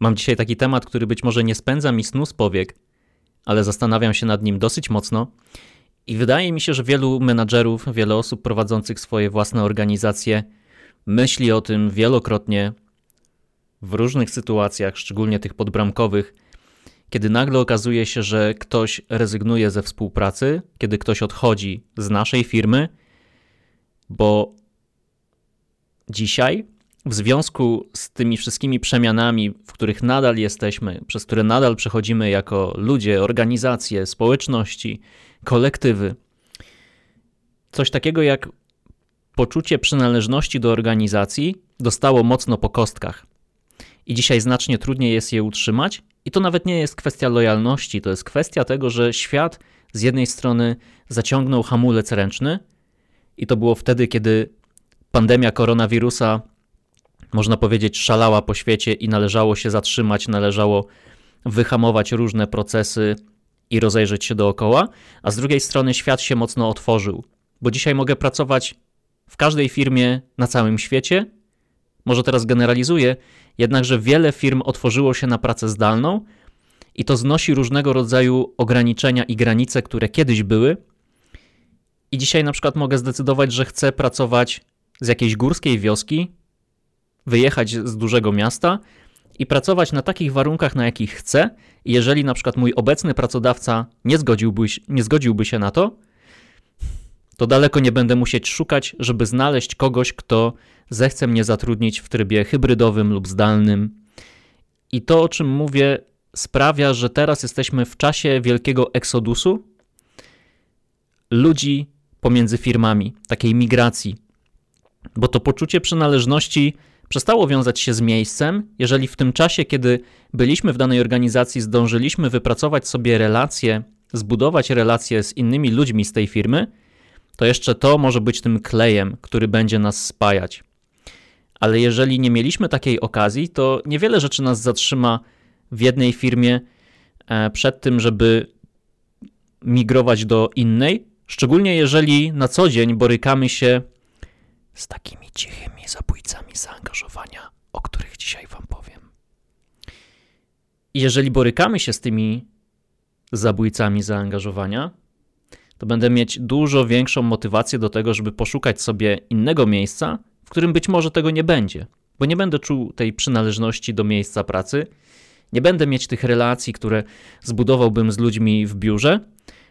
Mam 0.00 0.16
dzisiaj 0.16 0.36
taki 0.36 0.56
temat, 0.56 0.86
który 0.86 1.06
być 1.06 1.22
może 1.22 1.44
nie 1.44 1.54
spędza 1.54 1.92
mi 1.92 2.04
snu 2.04 2.26
z 2.26 2.32
powiek, 2.32 2.74
ale 3.44 3.64
zastanawiam 3.64 4.14
się 4.14 4.26
nad 4.26 4.42
nim 4.42 4.58
dosyć 4.58 4.90
mocno. 4.90 5.32
I 6.06 6.16
wydaje 6.16 6.52
mi 6.52 6.60
się, 6.60 6.74
że 6.74 6.84
wielu 6.84 7.20
menadżerów, 7.20 7.84
wiele 7.92 8.16
osób 8.16 8.42
prowadzących 8.42 9.00
swoje 9.00 9.30
własne 9.30 9.62
organizacje 9.62 10.44
myśli 11.06 11.52
o 11.52 11.60
tym 11.60 11.90
wielokrotnie 11.90 12.72
w 13.82 13.94
różnych 13.94 14.30
sytuacjach, 14.30 14.96
szczególnie 14.96 15.38
tych 15.38 15.54
podbramkowych, 15.54 16.34
kiedy 17.10 17.30
nagle 17.30 17.58
okazuje 17.58 18.06
się, 18.06 18.22
że 18.22 18.54
ktoś 18.54 19.00
rezygnuje 19.08 19.70
ze 19.70 19.82
współpracy, 19.82 20.62
kiedy 20.78 20.98
ktoś 20.98 21.22
odchodzi 21.22 21.84
z 21.96 22.10
naszej 22.10 22.44
firmy, 22.44 22.88
bo 24.08 24.54
dzisiaj, 26.10 26.64
w 27.06 27.14
związku 27.14 27.88
z 27.96 28.10
tymi 28.10 28.36
wszystkimi 28.36 28.80
przemianami, 28.80 29.50
w 29.50 29.72
których 29.72 30.02
nadal 30.02 30.36
jesteśmy, 30.36 31.00
przez 31.06 31.26
które 31.26 31.42
nadal 31.42 31.76
przechodzimy 31.76 32.30
jako 32.30 32.74
ludzie, 32.76 33.22
organizacje, 33.22 34.06
społeczności, 34.06 35.00
kolektywy, 35.44 36.14
coś 37.72 37.90
takiego 37.90 38.22
jak 38.22 38.48
poczucie 39.34 39.78
przynależności 39.78 40.60
do 40.60 40.70
organizacji 40.72 41.54
dostało 41.80 42.22
mocno 42.22 42.58
po 42.58 42.70
kostkach. 42.70 43.26
I 44.06 44.14
dzisiaj 44.14 44.40
znacznie 44.40 44.78
trudniej 44.78 45.12
jest 45.12 45.32
je 45.32 45.42
utrzymać, 45.42 46.02
i 46.24 46.30
to 46.30 46.40
nawet 46.40 46.66
nie 46.66 46.78
jest 46.78 46.96
kwestia 46.96 47.28
lojalności, 47.28 48.00
to 48.00 48.10
jest 48.10 48.24
kwestia 48.24 48.64
tego, 48.64 48.90
że 48.90 49.12
świat 49.12 49.60
z 49.92 50.02
jednej 50.02 50.26
strony 50.26 50.76
zaciągnął 51.08 51.62
hamulec 51.62 52.12
ręczny, 52.12 52.58
i 53.36 53.46
to 53.46 53.56
było 53.56 53.74
wtedy, 53.74 54.08
kiedy 54.08 54.50
pandemia 55.10 55.50
koronawirusa, 55.50 56.40
można 57.32 57.56
powiedzieć, 57.56 57.98
szalała 57.98 58.42
po 58.42 58.54
świecie 58.54 58.92
i 58.92 59.08
należało 59.08 59.56
się 59.56 59.70
zatrzymać, 59.70 60.28
należało 60.28 60.86
wyhamować 61.44 62.12
różne 62.12 62.46
procesy 62.46 63.16
i 63.70 63.80
rozejrzeć 63.80 64.24
się 64.24 64.34
dookoła, 64.34 64.88
a 65.22 65.30
z 65.30 65.36
drugiej 65.36 65.60
strony 65.60 65.94
świat 65.94 66.20
się 66.20 66.36
mocno 66.36 66.68
otworzył, 66.68 67.24
bo 67.60 67.70
dzisiaj 67.70 67.94
mogę 67.94 68.16
pracować 68.16 68.74
w 69.30 69.36
każdej 69.36 69.68
firmie 69.68 70.20
na 70.38 70.46
całym 70.46 70.78
świecie. 70.78 71.26
Może 72.04 72.22
teraz 72.22 72.46
generalizuję, 72.46 73.16
jednakże 73.58 73.98
wiele 73.98 74.32
firm 74.32 74.62
otworzyło 74.64 75.14
się 75.14 75.26
na 75.26 75.38
pracę 75.38 75.68
zdalną 75.68 76.24
i 76.94 77.04
to 77.04 77.16
znosi 77.16 77.54
różnego 77.54 77.92
rodzaju 77.92 78.54
ograniczenia 78.56 79.24
i 79.24 79.36
granice, 79.36 79.82
które 79.82 80.08
kiedyś 80.08 80.42
były. 80.42 80.76
I 82.12 82.18
dzisiaj 82.18 82.44
na 82.44 82.52
przykład 82.52 82.76
mogę 82.76 82.98
zdecydować, 82.98 83.52
że 83.52 83.64
chcę 83.64 83.92
pracować 83.92 84.60
z 85.00 85.08
jakiejś 85.08 85.36
górskiej 85.36 85.78
wioski, 85.78 86.32
wyjechać 87.30 87.70
z 87.76 87.96
dużego 87.96 88.32
miasta 88.32 88.78
i 89.38 89.46
pracować 89.46 89.92
na 89.92 90.02
takich 90.02 90.32
warunkach, 90.32 90.76
na 90.76 90.84
jakich 90.84 91.12
chcę. 91.12 91.50
Jeżeli 91.84 92.24
na 92.24 92.34
przykład 92.34 92.56
mój 92.56 92.72
obecny 92.76 93.14
pracodawca 93.14 93.86
nie 94.04 94.18
zgodziłby, 94.18 94.66
nie 94.88 95.02
zgodziłby 95.02 95.44
się 95.44 95.58
na 95.58 95.70
to, 95.70 95.96
to 97.36 97.46
daleko 97.46 97.80
nie 97.80 97.92
będę 97.92 98.16
musieć 98.16 98.48
szukać, 98.48 98.96
żeby 98.98 99.26
znaleźć 99.26 99.74
kogoś, 99.74 100.12
kto 100.12 100.52
zechce 100.90 101.26
mnie 101.26 101.44
zatrudnić 101.44 102.00
w 102.00 102.08
trybie 102.08 102.44
hybrydowym 102.44 103.12
lub 103.12 103.28
zdalnym. 103.28 103.90
I 104.92 105.02
to, 105.02 105.22
o 105.22 105.28
czym 105.28 105.48
mówię, 105.48 105.98
sprawia, 106.36 106.94
że 106.94 107.10
teraz 107.10 107.42
jesteśmy 107.42 107.84
w 107.84 107.96
czasie 107.96 108.40
wielkiego 108.40 108.94
eksodusu 108.94 109.62
ludzi 111.30 111.86
pomiędzy 112.20 112.58
firmami, 112.58 113.14
takiej 113.28 113.54
migracji, 113.54 114.16
bo 115.16 115.28
to 115.28 115.40
poczucie 115.40 115.80
przynależności 115.80 116.76
przestało 117.10 117.46
wiązać 117.46 117.80
się 117.80 117.94
z 117.94 118.00
miejscem, 118.00 118.62
jeżeli 118.78 119.08
w 119.08 119.16
tym 119.16 119.32
czasie, 119.32 119.64
kiedy 119.64 120.00
byliśmy 120.34 120.72
w 120.72 120.76
danej 120.76 121.00
organizacji, 121.00 121.60
zdążyliśmy 121.60 122.30
wypracować 122.30 122.88
sobie 122.88 123.18
relacje, 123.18 123.82
zbudować 124.12 124.70
relacje 124.70 125.22
z 125.22 125.36
innymi 125.36 125.70
ludźmi 125.70 126.04
z 126.04 126.12
tej 126.12 126.26
firmy, 126.26 126.66
to 127.36 127.44
jeszcze 127.44 127.74
to 127.74 127.98
może 127.98 128.20
być 128.20 128.40
tym 128.40 128.60
klejem, 128.60 129.16
który 129.20 129.48
będzie 129.48 129.78
nas 129.78 130.06
spajać. 130.06 130.64
Ale 131.60 131.80
jeżeli 131.80 132.20
nie 132.20 132.30
mieliśmy 132.30 132.68
takiej 132.68 133.00
okazji, 133.00 133.48
to 133.48 133.82
niewiele 133.86 134.20
rzeczy 134.20 134.42
nas 134.42 134.60
zatrzyma 134.60 135.20
w 135.72 135.80
jednej 135.80 136.12
firmie 136.12 136.60
e, 137.26 137.50
przed 137.50 137.80
tym, 137.80 138.00
żeby 138.00 138.46
migrować 139.64 140.24
do 140.24 140.50
innej, 140.56 141.06
szczególnie 141.26 141.76
jeżeli 141.76 142.32
na 142.32 142.48
co 142.48 142.68
dzień 142.68 142.94
borykamy 142.94 143.48
się 143.48 143.82
z 144.80 144.86
takimi 144.86 145.26
cichymi 145.34 145.82
zabójcami 145.88 146.52
zaangażowania, 146.54 147.50
o 147.72 147.80
których 147.80 148.16
dzisiaj 148.16 148.46
Wam 148.46 148.66
powiem. 148.68 149.00
Jeżeli 150.94 151.30
borykamy 151.30 151.78
się 151.80 151.92
z 151.92 152.00
tymi 152.00 152.46
zabójcami 153.32 154.02
zaangażowania, 154.02 154.90
to 155.78 155.86
będę 155.86 156.10
mieć 156.10 156.38
dużo 156.38 156.86
większą 156.86 157.22
motywację 157.22 157.78
do 157.78 157.90
tego, 157.90 158.14
żeby 158.14 158.32
poszukać 158.32 158.82
sobie 158.82 159.18
innego 159.30 159.66
miejsca, 159.66 160.18
w 160.44 160.50
którym 160.50 160.72
być 160.72 160.88
może 160.88 161.10
tego 161.10 161.30
nie 161.30 161.44
będzie, 161.44 161.86
bo 162.18 162.26
nie 162.26 162.36
będę 162.36 162.58
czuł 162.58 162.92
tej 162.92 163.12
przynależności 163.12 163.94
do 163.94 164.04
miejsca 164.04 164.44
pracy, 164.44 164.86
nie 165.52 165.62
będę 165.62 165.86
mieć 165.86 166.06
tych 166.06 166.24
relacji, 166.24 166.72
które 166.72 167.04
zbudowałbym 167.40 168.12
z 168.12 168.18
ludźmi 168.18 168.66
w 168.66 168.74
biurze, 168.74 169.20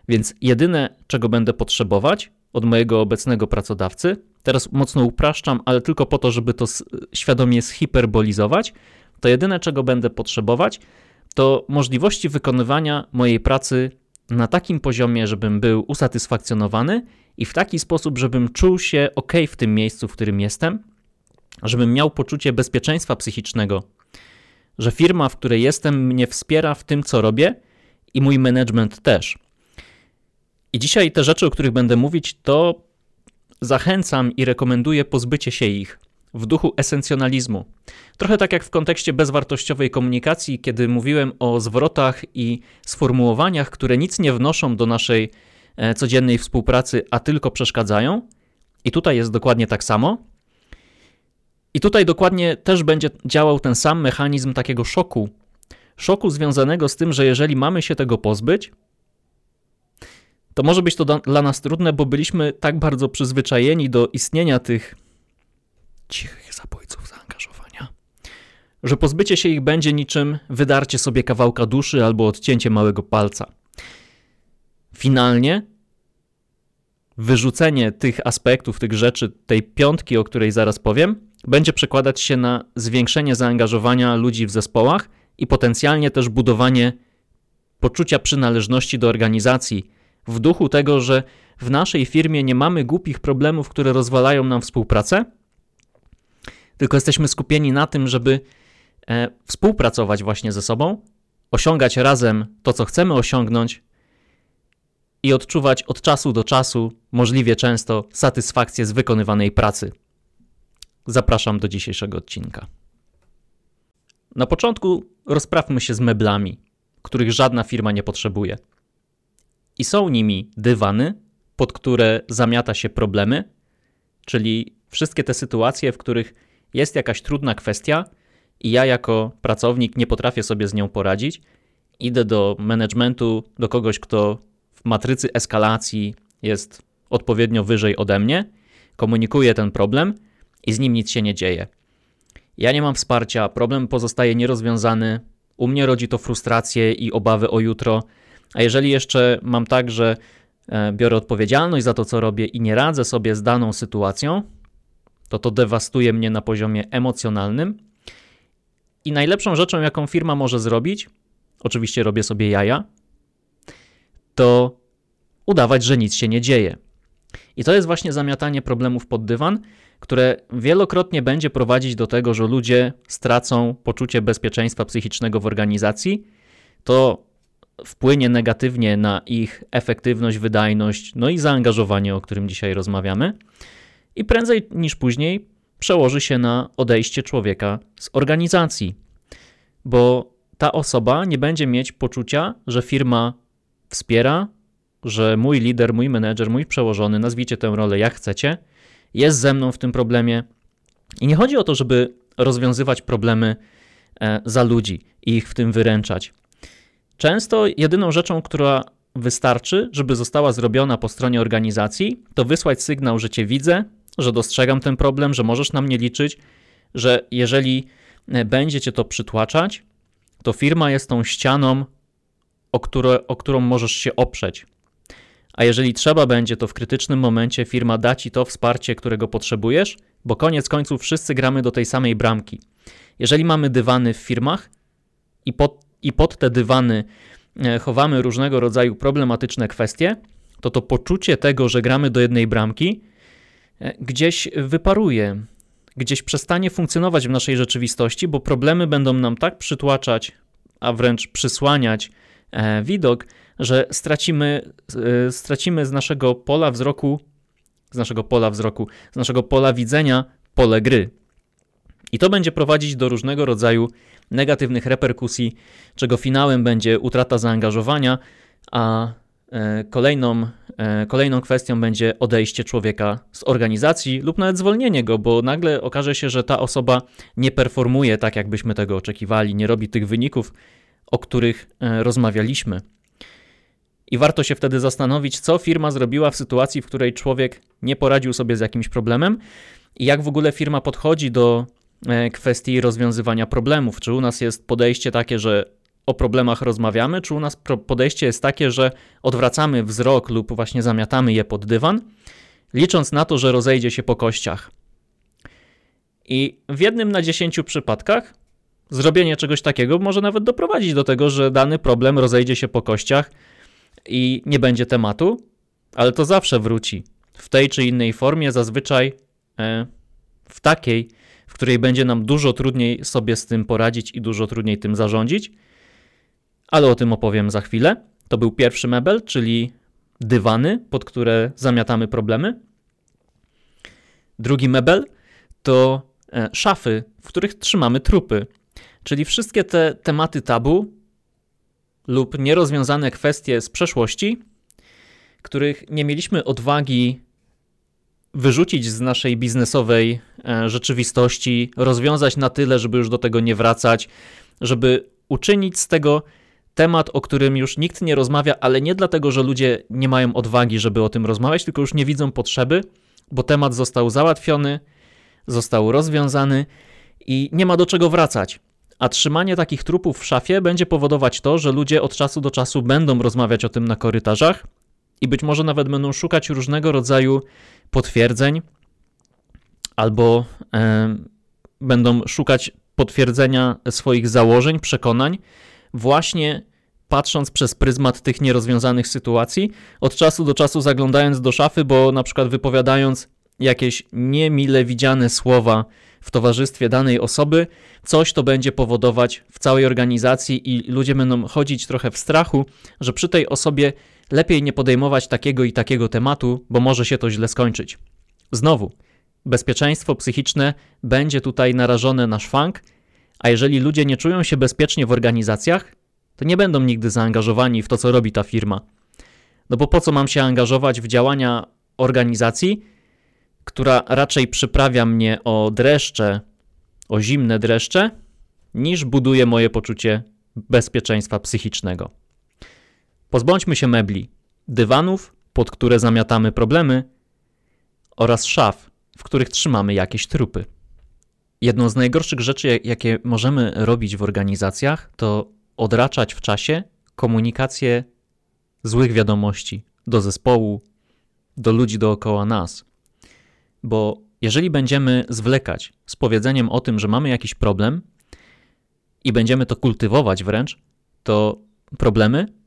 więc 0.08 0.34
jedyne, 0.42 0.96
czego 1.08 1.30
będę 1.30 1.54
potrzebować 1.54 2.32
od 2.54 2.66
mojego 2.66 3.02
obecnego 3.02 3.48
pracodawcy, 3.48 4.29
teraz 4.44 4.72
mocno 4.72 5.04
upraszczam, 5.04 5.62
ale 5.66 5.82
tylko 5.82 6.06
po 6.06 6.18
to, 6.18 6.32
żeby 6.32 6.54
to 6.54 6.66
świadomie 7.14 7.62
zhiperbolizować, 7.62 8.74
to 9.20 9.30
jedyne, 9.30 9.60
czego 9.60 9.84
będę 9.84 10.10
potrzebować, 10.10 10.80
to 11.36 11.66
możliwości 11.68 12.30
wykonywania 12.30 13.08
mojej 13.12 13.40
pracy 13.40 13.92
na 14.30 14.48
takim 14.48 14.80
poziomie, 14.80 15.28
żebym 15.28 15.60
był 15.60 15.86
usatysfakcjonowany 15.88 17.06
i 17.38 17.46
w 17.46 17.54
taki 17.54 17.80
sposób, 17.80 18.18
żebym 18.18 18.50
czuł 18.54 18.80
się 18.80 19.10
ok 19.16 19.34
w 19.48 19.56
tym 19.56 19.76
miejscu, 19.76 20.08
w 20.08 20.14
którym 20.14 20.40
jestem, 20.40 20.84
żebym 21.64 21.94
miał 21.94 22.12
poczucie 22.12 22.54
bezpieczeństwa 22.54 23.16
psychicznego, 23.16 23.84
że 24.78 24.92
firma, 24.92 25.30
w 25.30 25.38
której 25.38 25.62
jestem, 25.62 26.06
mnie 26.08 26.28
wspiera 26.28 26.76
w 26.76 26.84
tym, 26.84 27.04
co 27.04 27.22
robię 27.22 27.56
i 28.14 28.22
mój 28.22 28.40
management 28.40 29.02
też. 29.02 29.38
I 30.74 30.80
dzisiaj 30.80 31.12
te 31.12 31.24
rzeczy, 31.24 31.46
o 31.46 31.50
których 31.50 31.72
będę 31.72 31.96
mówić, 31.96 32.38
to 32.44 32.82
zachęcam 33.62 34.32
i 34.32 34.46
rekomenduję 34.46 35.06
pozbycie 35.06 35.52
się 35.52 35.66
ich 35.66 36.00
w 36.34 36.46
duchu 36.46 36.74
esencjonalizmu. 36.78 37.66
Trochę 38.18 38.38
tak 38.38 38.54
jak 38.54 38.64
w 38.64 38.70
kontekście 38.70 39.14
bezwartościowej 39.14 39.90
komunikacji, 39.90 40.60
kiedy 40.60 40.88
mówiłem 40.88 41.32
o 41.40 41.60
zwrotach 41.60 42.22
i 42.34 42.60
sformułowaniach, 42.86 43.70
które 43.70 43.98
nic 43.98 44.20
nie 44.20 44.34
wnoszą 44.34 44.76
do 44.76 44.86
naszej 44.86 45.32
e, 45.78 45.94
codziennej 45.94 46.38
współpracy, 46.38 47.06
a 47.12 47.20
tylko 47.20 47.52
przeszkadzają. 47.52 48.22
I 48.86 48.92
tutaj 48.92 49.16
jest 49.16 49.32
dokładnie 49.32 49.68
tak 49.68 49.84
samo. 49.84 50.18
I 51.74 51.80
tutaj 51.80 52.06
dokładnie 52.06 52.58
też 52.58 52.84
będzie 52.84 53.10
działał 53.26 53.60
ten 53.60 53.76
sam 53.76 54.02
mechanizm 54.02 54.54
takiego 54.54 54.84
szoku. 54.84 55.30
Szoku 55.98 56.30
związanego 56.30 56.90
z 56.90 56.96
tym, 56.96 57.14
że 57.14 57.26
jeżeli 57.26 57.56
mamy 57.56 57.82
się 57.82 57.96
tego 57.96 58.18
pozbyć, 58.18 58.72
to 60.60 60.64
może 60.64 60.82
być 60.82 60.96
to 60.96 61.06
dla 61.06 61.42
nas 61.42 61.62
trudne, 61.62 61.94
bo 61.94 62.06
byliśmy 62.06 62.54
tak 62.54 62.80
bardzo 62.80 63.10
przyzwyczajeni 63.10 63.90
do 63.90 64.08
istnienia 64.08 64.60
tych 64.60 64.96
cichych 66.10 66.54
zabójców 66.54 67.08
zaangażowania, 67.08 67.88
że 68.84 68.98
pozbycie 68.98 69.38
się 69.38 69.50
ich 69.50 69.62
będzie 69.62 69.94
niczym 69.94 70.40
wydarcie 70.50 70.98
sobie 70.98 71.24
kawałka 71.24 71.66
duszy 71.66 72.06
albo 72.06 72.28
odcięcie 72.28 72.70
małego 72.70 73.04
palca. 73.04 73.52
Finalnie 74.96 75.66
wyrzucenie 77.18 77.92
tych 77.92 78.28
aspektów, 78.28 78.80
tych 78.80 78.94
rzeczy, 78.94 79.32
tej 79.46 79.64
piątki, 79.64 80.18
o 80.18 80.24
której 80.24 80.52
zaraz 80.52 80.80
powiem, 80.80 81.16
będzie 81.48 81.74
przekładać 81.74 82.22
się 82.22 82.38
na 82.38 82.66
zwiększenie 82.76 83.36
zaangażowania 83.36 84.16
ludzi 84.16 84.46
w 84.46 84.52
zespołach 84.52 85.10
i 85.38 85.48
potencjalnie 85.48 86.12
też 86.12 86.30
budowanie 86.30 86.94
poczucia 87.80 88.20
przynależności 88.20 89.00
do 89.00 89.08
organizacji, 89.10 89.99
w 90.30 90.40
duchu 90.40 90.70
tego, 90.70 91.02
że 91.02 91.24
w 91.60 91.70
naszej 91.70 92.06
firmie 92.06 92.44
nie 92.44 92.56
mamy 92.56 92.84
głupich 92.84 93.20
problemów, 93.20 93.70
które 93.70 93.94
rozwalają 93.94 94.44
nam 94.44 94.62
współpracę, 94.62 95.26
tylko 96.78 96.98
jesteśmy 96.98 97.28
skupieni 97.28 97.72
na 97.72 97.88
tym, 97.88 98.08
żeby 98.08 98.40
e, 99.10 99.28
współpracować 99.46 100.24
właśnie 100.24 100.52
ze 100.52 100.62
sobą, 100.62 101.02
osiągać 101.52 101.98
razem 101.98 102.46
to, 102.64 102.74
co 102.74 102.86
chcemy 102.86 103.14
osiągnąć 103.14 103.84
i 105.24 105.34
odczuwać 105.34 105.84
od 105.84 106.02
czasu 106.02 106.34
do 106.34 106.44
czasu, 106.44 106.94
możliwie 107.12 107.56
często, 107.56 108.08
satysfakcję 108.14 108.86
z 108.86 108.92
wykonywanej 108.92 109.52
pracy. 109.52 109.92
Zapraszam 111.06 111.60
do 111.60 111.68
dzisiejszego 111.68 112.18
odcinka. 112.18 112.68
Na 114.36 114.46
początku 114.46 115.04
rozprawmy 115.26 115.82
się 115.82 115.94
z 115.94 116.00
meblami, 116.00 116.60
których 117.02 117.32
żadna 117.32 117.64
firma 117.64 117.92
nie 117.92 118.04
potrzebuje. 118.04 118.58
I 119.80 119.84
są 119.84 120.10
nimi 120.10 120.50
dywany, 120.58 121.14
pod 121.56 121.74
które 121.74 122.22
zamiata 122.30 122.74
się 122.74 122.90
problemy, 122.90 123.44
czyli 124.26 124.76
wszystkie 124.88 125.24
te 125.24 125.34
sytuacje, 125.34 125.92
w 125.92 125.98
których 125.98 126.34
jest 126.74 126.96
jakaś 126.96 127.22
trudna 127.22 127.56
kwestia 127.56 128.06
i 128.60 128.72
ja 128.72 128.86
jako 128.86 129.32
pracownik 129.42 129.98
nie 129.98 130.08
potrafię 130.08 130.44
sobie 130.44 130.68
z 130.68 130.74
nią 130.74 130.90
poradzić, 130.90 131.42
idę 132.00 132.26
do 132.26 132.56
managementu, 132.60 133.44
do 133.60 133.70
kogoś, 133.70 134.00
kto 134.00 134.42
w 134.74 134.86
matrycy 134.86 135.34
eskalacji 135.34 136.16
jest 136.42 136.82
odpowiednio 137.10 137.64
wyżej 137.64 137.98
ode 137.98 138.20
mnie, 138.20 138.50
komunikuję 138.96 139.54
ten 139.54 139.72
problem 139.72 140.14
i 140.68 140.74
z 140.74 140.80
nim 140.80 140.94
nic 140.94 141.12
się 141.12 141.22
nie 141.22 141.36
dzieje. 141.36 141.68
Ja 142.58 142.72
nie 142.72 142.82
mam 142.82 142.96
wsparcia, 142.96 143.50
problem 143.50 143.88
pozostaje 143.88 144.36
nierozwiązany, 144.36 145.20
u 145.58 145.68
mnie 145.68 145.86
rodzi 145.86 146.08
to 146.08 146.18
frustrację 146.18 146.92
i 146.92 147.12
obawy 147.12 147.50
o 147.50 147.60
jutro, 147.60 148.04
a 148.54 148.62
jeżeli 148.62 148.90
jeszcze 148.90 149.40
mam 149.42 149.66
tak, 149.66 149.92
że 149.92 150.18
e, 150.68 150.94
biorę 150.94 151.18
odpowiedzialność 151.18 151.84
za 151.84 151.94
to, 151.94 152.06
co 152.06 152.20
robię 152.20 152.46
i 152.46 152.62
nie 152.62 152.76
radzę 152.76 153.06
sobie 153.06 153.36
z 153.36 153.44
daną 153.44 153.74
sytuacją, 153.74 154.44
to 155.30 155.40
to 155.40 155.52
dewastuje 155.52 156.14
mnie 156.14 156.30
na 156.30 156.42
poziomie 156.42 156.84
emocjonalnym. 156.92 157.78
I 159.06 159.12
najlepszą 159.12 159.56
rzeczą, 159.56 159.82
jaką 159.82 160.08
firma 160.08 160.36
może 160.36 160.60
zrobić, 160.60 161.10
oczywiście 161.60 162.04
robię 162.04 162.24
sobie 162.24 162.50
jaja, 162.50 162.84
to 164.36 164.78
udawać, 165.46 165.84
że 165.84 165.98
nic 165.98 166.16
się 166.16 166.28
nie 166.28 166.42
dzieje. 166.42 166.78
I 167.58 167.64
to 167.64 167.74
jest 167.74 167.88
właśnie 167.88 168.14
zamiatanie 168.14 168.62
problemów 168.62 169.08
pod 169.08 169.26
dywan, 169.26 169.60
które 170.00 170.38
wielokrotnie 170.54 171.22
będzie 171.22 171.50
prowadzić 171.50 171.96
do 171.96 172.08
tego, 172.08 172.34
że 172.34 172.48
ludzie 172.48 172.94
stracą 173.08 173.76
poczucie 173.84 174.22
bezpieczeństwa 174.22 174.86
psychicznego 174.86 175.40
w 175.40 175.46
organizacji. 175.46 176.24
To 176.84 177.24
wpłynie 177.86 178.30
negatywnie 178.30 178.98
na 178.98 179.22
ich 179.26 179.64
efektywność, 179.72 180.38
wydajność, 180.38 181.12
no 181.16 181.30
i 181.30 181.38
zaangażowanie, 181.38 182.16
o 182.16 182.22
którym 182.22 182.50
dzisiaj 182.50 182.74
rozmawiamy. 182.74 183.34
I 184.16 184.26
prędzej 184.26 184.68
niż 184.72 184.96
później 184.96 185.48
przełoży 185.80 186.22
się 186.22 186.38
na 186.38 186.70
odejście 186.78 187.24
człowieka 187.24 187.80
z 188.00 188.10
organizacji, 188.14 188.96
bo 189.86 190.34
ta 190.58 190.72
osoba 190.72 191.26
nie 191.26 191.38
będzie 191.38 191.68
mieć 191.68 191.92
poczucia, 191.92 192.56
że 192.68 192.82
firma 192.82 193.34
wspiera, 193.90 194.48
że 195.04 195.38
mój 195.38 195.60
lider, 195.60 195.94
mój 195.94 196.10
menedżer, 196.10 196.50
mój 196.50 196.66
przełożony, 196.66 197.20
nazwijcie 197.20 197.58
tę 197.58 197.72
rolę 197.76 198.00
jak 198.00 198.14
chcecie, 198.14 198.58
jest 199.14 199.40
ze 199.40 199.54
mną 199.54 199.72
w 199.72 199.78
tym 199.78 199.92
problemie. 199.92 200.44
I 201.22 201.28
nie 201.28 201.36
chodzi 201.36 201.58
o 201.58 201.64
to, 201.64 201.76
żeby 201.76 202.14
rozwiązywać 202.38 203.02
problemy 203.02 203.56
e, 204.22 204.42
za 204.46 204.64
ludzi 204.64 205.02
i 205.26 205.38
ich 205.38 205.50
w 205.50 205.54
tym 205.54 205.72
wyręczać. 205.72 206.34
Często 207.20 207.66
jedyną 207.78 208.12
rzeczą, 208.12 208.42
która 208.42 208.84
wystarczy, 209.16 209.90
żeby 209.92 210.16
została 210.16 210.52
zrobiona 210.52 210.98
po 210.98 211.10
stronie 211.10 211.42
organizacji, 211.42 212.24
to 212.34 212.46
wysłać 212.46 212.84
sygnał, 212.84 213.20
że 213.20 213.30
cię 213.30 213.46
widzę, 213.46 213.84
że 214.18 214.32
dostrzegam 214.32 214.80
ten 214.80 214.98
problem, 214.98 215.34
że 215.34 215.44
możesz 215.44 215.74
na 215.74 215.82
mnie 215.82 215.98
liczyć, 215.98 216.38
że 216.96 217.28
jeżeli 217.32 217.88
e, 218.28 218.46
będzie 218.46 218.82
cię 218.82 218.92
to 218.92 219.06
przytłaczać, 219.06 219.84
to 220.44 220.54
firma 220.54 220.92
jest 220.92 221.10
tą 221.10 221.24
ścianą, 221.24 221.86
o, 222.72 222.80
które, 222.80 223.28
o 223.28 223.36
którą 223.36 223.60
możesz 223.60 223.92
się 223.92 224.16
oprzeć. 224.16 224.66
A 225.54 225.64
jeżeli 225.64 225.94
trzeba 225.94 226.26
będzie, 226.26 226.58
to 226.58 226.68
w 226.68 226.74
krytycznym 226.74 227.20
momencie 227.20 227.66
firma 227.66 227.98
da 227.98 228.16
ci 228.16 228.32
to 228.32 228.46
wsparcie, 228.46 228.96
którego 228.96 229.28
potrzebujesz, 229.28 229.98
bo 230.26 230.36
koniec 230.36 230.70
końców 230.70 231.02
wszyscy 231.02 231.36
gramy 231.36 231.62
do 231.62 231.72
tej 231.72 231.86
samej 231.86 232.16
bramki. 232.16 232.62
Jeżeli 233.20 233.46
mamy 233.46 233.70
dywany 233.70 234.14
w 234.14 234.18
firmach 234.18 234.70
i 235.46 235.54
pod, 235.54 235.89
i 236.02 236.14
pod 236.14 236.38
te 236.38 236.50
dywany 236.50 237.04
e, 237.60 237.80
chowamy 237.80 238.22
różnego 238.22 238.60
rodzaju 238.60 238.96
problematyczne 238.96 239.68
kwestie, 239.68 240.16
to 240.62 240.70
to 240.70 240.82
poczucie 240.82 241.38
tego, 241.38 241.70
że 241.70 241.82
gramy 241.82 242.10
do 242.10 242.20
jednej 242.20 242.48
bramki, 242.48 243.02
e, 243.80 243.94
gdzieś 244.02 244.48
wyparuje, 244.56 245.42
gdzieś 245.98 246.24
przestanie 246.24 246.70
funkcjonować 246.70 247.28
w 247.28 247.32
naszej 247.32 247.58
rzeczywistości, 247.58 248.28
bo 248.28 248.40
problemy 248.40 248.88
będą 248.88 249.14
nam 249.14 249.38
tak 249.38 249.58
przytłaczać, 249.58 250.32
a 250.80 250.94
wręcz 250.94 251.28
przysłaniać 251.28 252.12
e, 252.52 252.84
widok, 252.84 253.28
że 253.60 253.86
stracimy, 253.92 254.74
stracimy 255.30 255.86
z 255.86 255.92
naszego 255.92 256.36
pola 256.36 256.72
wzroku, 256.72 257.20
z 257.92 257.98
naszego 257.98 258.24
pola 258.24 258.50
wzroku, 258.50 258.88
z 259.12 259.16
naszego 259.16 259.44
pola 259.44 259.74
widzenia 259.74 260.26
pole 260.56 260.82
gry. 260.82 261.19
I 262.12 262.20
to 262.20 262.30
będzie 262.30 262.52
prowadzić 262.52 262.96
do 262.96 263.10
różnego 263.10 263.46
rodzaju 263.46 263.88
negatywnych 264.32 264.86
reperkusji, 264.86 265.56
czego 265.96 266.18
finałem 266.18 266.64
będzie 266.64 267.00
utrata 267.00 267.38
zaangażowania, 267.38 268.18
a 268.72 269.14
e, 269.52 269.84
kolejną, 269.84 270.48
e, 270.78 271.06
kolejną 271.06 271.42
kwestią 271.42 271.82
będzie 271.82 272.20
odejście 272.20 272.64
człowieka 272.64 273.20
z 273.32 273.44
organizacji 273.44 274.20
lub 274.20 274.38
nawet 274.38 274.58
zwolnienie 274.58 275.04
go, 275.04 275.18
bo 275.18 275.42
nagle 275.42 275.82
okaże 275.82 276.16
się, 276.16 276.30
że 276.30 276.44
ta 276.44 276.60
osoba 276.60 277.02
nie 277.38 277.52
performuje 277.52 278.18
tak, 278.18 278.36
jakbyśmy 278.36 278.74
tego 278.74 278.98
oczekiwali, 278.98 279.56
nie 279.56 279.68
robi 279.68 279.90
tych 279.90 280.08
wyników, 280.08 280.54
o 281.12 281.20
których 281.20 281.70
rozmawialiśmy. 281.80 282.82
I 284.12 284.18
warto 284.18 284.44
się 284.44 284.56
wtedy 284.56 284.80
zastanowić, 284.80 285.40
co 285.40 285.58
firma 285.58 285.92
zrobiła 285.92 286.32
w 286.32 286.36
sytuacji, 286.36 286.82
w 286.82 286.86
której 286.86 287.14
człowiek 287.14 287.62
nie 287.82 287.96
poradził 287.96 288.34
sobie 288.34 288.56
z 288.56 288.60
jakimś 288.60 288.90
problemem 288.90 289.38
i 289.96 290.06
jak 290.06 290.22
w 290.22 290.28
ogóle 290.28 290.52
firma 290.52 290.82
podchodzi 290.82 291.32
do 291.32 291.66
e, 291.66 291.79
kwestii 292.34 292.82
rozwiązywania 292.82 293.46
problemów. 293.46 294.00
Czy 294.00 294.14
u 294.14 294.22
nas 294.22 294.42
jest 294.42 294.68
podejście 294.68 295.12
takie, 295.12 295.40
że 295.40 295.66
o 296.06 296.14
problemach 296.14 296.62
rozmawiamy, 296.62 297.22
czy 297.22 297.34
u 297.34 297.40
nas 297.40 297.58
podejście 297.88 298.26
jest 298.26 298.42
takie, 298.42 298.72
że 298.72 298.92
odwracamy 299.24 299.84
wzrok 299.84 300.30
lub 300.30 300.56
właśnie 300.56 300.82
zamiatamy 300.82 301.34
je 301.34 301.46
pod 301.46 301.66
dywan, 301.66 302.02
licząc 302.74 303.12
na 303.12 303.26
to, 303.26 303.38
że 303.38 303.52
rozejdzie 303.52 303.92
się 303.92 304.04
po 304.04 304.16
kościach. 304.16 304.72
I 306.26 306.60
w 306.70 306.80
jednym 306.80 307.12
na 307.12 307.22
dziesięciu 307.22 307.64
przypadkach 307.64 308.34
zrobienie 308.90 309.36
czegoś 309.36 309.62
takiego 309.62 310.00
może 310.00 310.22
nawet 310.22 310.44
doprowadzić 310.44 310.94
do 310.94 311.04
tego, 311.04 311.30
że 311.30 311.52
dany 311.52 311.80
problem 311.80 312.20
rozejdzie 312.20 312.56
się 312.56 312.68
po 312.68 312.82
kościach 312.82 313.32
i 314.08 314.42
nie 314.46 314.60
będzie 314.60 314.86
tematu, 314.86 315.42
ale 315.96 316.12
to 316.12 316.26
zawsze 316.26 316.60
wróci 316.60 317.04
w 317.34 317.50
tej 317.50 317.70
czy 317.70 317.84
innej 317.84 318.14
formie, 318.14 318.52
zazwyczaj 318.52 319.14
e, 319.60 319.86
w 320.50 320.60
takiej, 320.60 321.10
której 321.60 321.80
będzie 321.80 322.06
nam 322.06 322.26
dużo 322.26 322.54
trudniej 322.54 323.06
sobie 323.06 323.36
z 323.36 323.46
tym 323.46 323.66
poradzić 323.66 324.12
i 324.12 324.22
dużo 324.22 324.48
trudniej 324.48 324.78
tym 324.78 324.96
zarządzić. 324.96 325.52
Ale 326.68 326.88
o 326.88 326.96
tym 326.96 327.14
opowiem 327.14 327.52
za 327.52 327.62
chwilę. 327.62 327.96
To 328.28 328.38
był 328.38 328.52
pierwszy 328.52 328.88
mebel, 328.88 329.22
czyli 329.22 329.72
dywany, 330.22 330.86
pod 330.90 331.06
które 331.06 331.52
zamiatamy 331.56 332.08
problemy. 332.08 332.60
Drugi 334.40 334.70
mebel 334.70 335.06
to 335.64 336.02
e, 336.34 336.50
szafy, 336.54 337.04
w 337.22 337.28
których 337.28 337.54
trzymamy 337.54 338.00
trupy. 338.00 338.48
Czyli 339.04 339.26
wszystkie 339.26 339.64
te 339.64 339.96
tematy 340.04 340.42
tabu, 340.42 340.94
lub 342.08 342.40
nierozwiązane 342.40 343.12
kwestie 343.12 343.62
z 343.62 343.70
przeszłości, 343.70 344.42
których 345.42 345.90
nie 345.90 346.06
mieliśmy 346.06 346.44
odwagi 346.44 347.20
wyrzucić 348.34 348.86
z 348.86 349.02
naszej 349.02 349.38
biznesowej 349.38 350.22
e, 350.46 350.70
rzeczywistości, 350.70 351.72
rozwiązać 351.78 352.38
na 352.38 352.50
tyle, 352.50 352.80
żeby 352.80 352.98
już 352.98 353.10
do 353.10 353.18
tego 353.18 353.40
nie 353.40 353.56
wracać, 353.56 354.10
żeby 354.62 355.10
uczynić 355.30 355.80
z 355.80 355.88
tego 355.88 356.24
temat, 356.76 357.10
o 357.14 357.22
którym 357.22 357.58
już 357.58 357.78
nikt 357.78 358.02
nie 358.02 358.16
rozmawia, 358.16 358.56
ale 358.62 358.82
nie 358.82 358.96
dlatego, 358.96 359.32
że 359.32 359.44
ludzie 359.44 359.84
nie 359.90 360.10
mają 360.10 360.34
odwagi, 360.34 360.80
żeby 360.80 361.04
o 361.04 361.10
tym 361.10 361.26
rozmawiać, 361.26 361.64
tylko 361.66 361.82
już 361.82 361.94
nie 361.94 362.06
widzą 362.06 362.32
potrzeby, 362.32 362.84
bo 363.32 363.44
temat 363.44 363.74
został 363.74 364.10
załatwiony, 364.10 364.80
został 365.48 365.92
rozwiązany 365.92 366.66
i 367.28 367.50
nie 367.52 367.66
ma 367.66 367.78
do 367.78 367.86
czego 367.86 368.10
wracać. 368.10 368.60
A 369.00 369.10
trzymanie 369.10 369.56
takich 369.56 369.84
trupów 369.84 370.20
w 370.20 370.26
szafie 370.26 370.62
będzie 370.62 370.86
powodować 370.86 371.42
to, 371.42 371.58
że 371.58 371.72
ludzie 371.72 372.02
od 372.02 372.16
czasu 372.16 372.42
do 372.42 372.52
czasu 372.52 372.82
będą 372.82 373.22
rozmawiać 373.22 373.66
o 373.66 373.70
tym 373.70 373.88
na 373.88 373.96
korytarzach 373.96 374.68
i 375.22 375.28
być 375.28 375.44
może 375.44 375.64
nawet 375.64 375.90
będą 375.90 376.12
szukać 376.12 376.50
różnego 376.50 376.92
rodzaju 376.92 377.42
potwierdzeń 377.90 378.62
albo 379.96 380.46
e, 380.74 381.16
będą 381.82 382.22
szukać 382.28 382.72
potwierdzenia 382.96 383.76
swoich 383.90 384.30
założeń, 384.30 384.80
przekonań, 384.80 385.38
właśnie 385.94 386.64
patrząc 387.08 387.52
przez 387.52 387.76
pryzmat 387.76 388.22
tych 388.22 388.42
nierozwiązanych 388.42 389.08
sytuacji, 389.08 389.72
od 390.02 390.16
czasu 390.16 390.46
do 390.46 390.54
czasu 390.54 390.82
zaglądając 390.82 391.42
do 391.42 391.52
szafy, 391.52 391.86
bo 391.86 392.12
na 392.12 392.24
przykład 392.24 392.48
wypowiadając 392.48 393.28
jakieś 393.60 394.04
niemile 394.14 394.86
widziane 394.86 395.30
słowa 395.30 395.86
w 396.22 396.32
towarzystwie 396.32 396.90
danej 396.90 397.20
osoby, 397.20 397.68
coś 398.06 398.34
to 398.34 398.44
będzie 398.44 398.72
powodować 398.72 399.44
w 399.52 399.60
całej 399.60 399.86
organizacji 399.86 400.76
i 400.76 400.92
ludzie 400.92 401.16
będą 401.16 401.48
chodzić 401.48 401.88
trochę 401.88 402.12
w 402.12 402.18
strachu, 402.18 402.66
że 403.02 403.14
przy 403.14 403.30
tej 403.30 403.50
osobie 403.50 403.94
lepiej 404.32 404.64
nie 404.64 404.74
podejmować 404.74 405.28
takiego 405.28 405.64
i 405.64 405.74
takiego 405.74 406.10
tematu, 406.10 406.66
bo 406.70 406.80
może 406.80 407.06
się 407.06 407.18
to 407.18 407.32
źle 407.32 407.48
skończyć. 407.48 407.98
Znowu, 408.52 408.92
bezpieczeństwo 409.46 410.16
psychiczne 410.16 410.74
będzie 411.04 411.42
tutaj 411.42 411.76
narażone 411.76 412.28
na 412.28 412.40
szwank, 412.40 412.82
a 413.40 413.50
jeżeli 413.50 413.80
ludzie 413.80 414.06
nie 414.06 414.18
czują 414.18 414.44
się 414.44 414.58
bezpiecznie 414.58 415.06
w 415.06 415.12
organizacjach, 415.12 415.96
to 416.36 416.46
nie 416.46 416.58
będą 416.58 416.80
nigdy 416.80 417.10
zaangażowani 417.10 417.84
w 417.84 417.88
to, 417.88 417.98
co 417.98 418.12
robi 418.12 418.32
ta 418.32 418.44
firma. 418.44 418.82
No 419.70 419.78
bo 419.78 419.88
po 419.88 420.02
co 420.02 420.12
mam 420.12 420.28
się 420.28 420.44
angażować 420.44 421.02
w 421.02 421.08
działania 421.08 421.66
organizacji, 421.98 422.84
która 423.64 424.04
raczej 424.08 424.48
przyprawia 424.48 425.06
mnie 425.06 425.40
o 425.44 425.72
dreszcze, 425.72 426.40
o 427.10 427.22
zimne 427.22 427.60
dreszcze, 427.60 428.12
niż 428.74 429.06
buduje 429.06 429.46
moje 429.46 429.70
poczucie 429.70 430.24
bezpieczeństwa 430.56 431.40
psychicznego. 431.40 432.19
Pozbądźmy 433.30 433.76
się 433.76 433.88
mebli, 433.88 434.30
dywanów, 434.68 435.36
pod 435.54 435.72
które 435.72 436.00
zamiatamy 436.00 436.52
problemy, 436.52 437.04
oraz 438.18 438.46
szaf, 438.46 438.92
w 439.18 439.24
których 439.24 439.50
trzymamy 439.50 439.94
jakieś 439.94 440.28
trupy. 440.28 440.66
Jedną 441.62 441.90
z 441.90 441.96
najgorszych 441.96 442.40
rzeczy, 442.40 442.80
jakie 442.84 443.20
możemy 443.24 443.72
robić 443.76 444.18
w 444.18 444.24
organizacjach, 444.24 445.12
to 445.16 445.52
odraczać 445.78 446.34
w 446.34 446.42
czasie 446.42 446.84
komunikację 447.16 448.04
złych 448.84 449.12
wiadomości 449.12 449.84
do 450.08 450.22
zespołu, 450.22 450.82
do 451.58 451.72
ludzi 451.72 452.00
dookoła 452.00 452.46
nas. 452.46 452.86
Bo 453.84 454.22
jeżeli 454.42 454.70
będziemy 454.70 455.26
zwlekać 455.30 455.94
z 456.06 456.16
powiedzeniem 456.16 456.70
o 456.70 456.80
tym, 456.80 457.00
że 457.00 457.08
mamy 457.08 457.30
jakiś 457.30 457.56
problem 457.56 458.02
i 459.24 459.34
będziemy 459.34 459.66
to 459.66 459.76
kultywować 459.76 460.44
wręcz, 460.44 460.80
to 461.24 461.62
problemy 461.98 462.59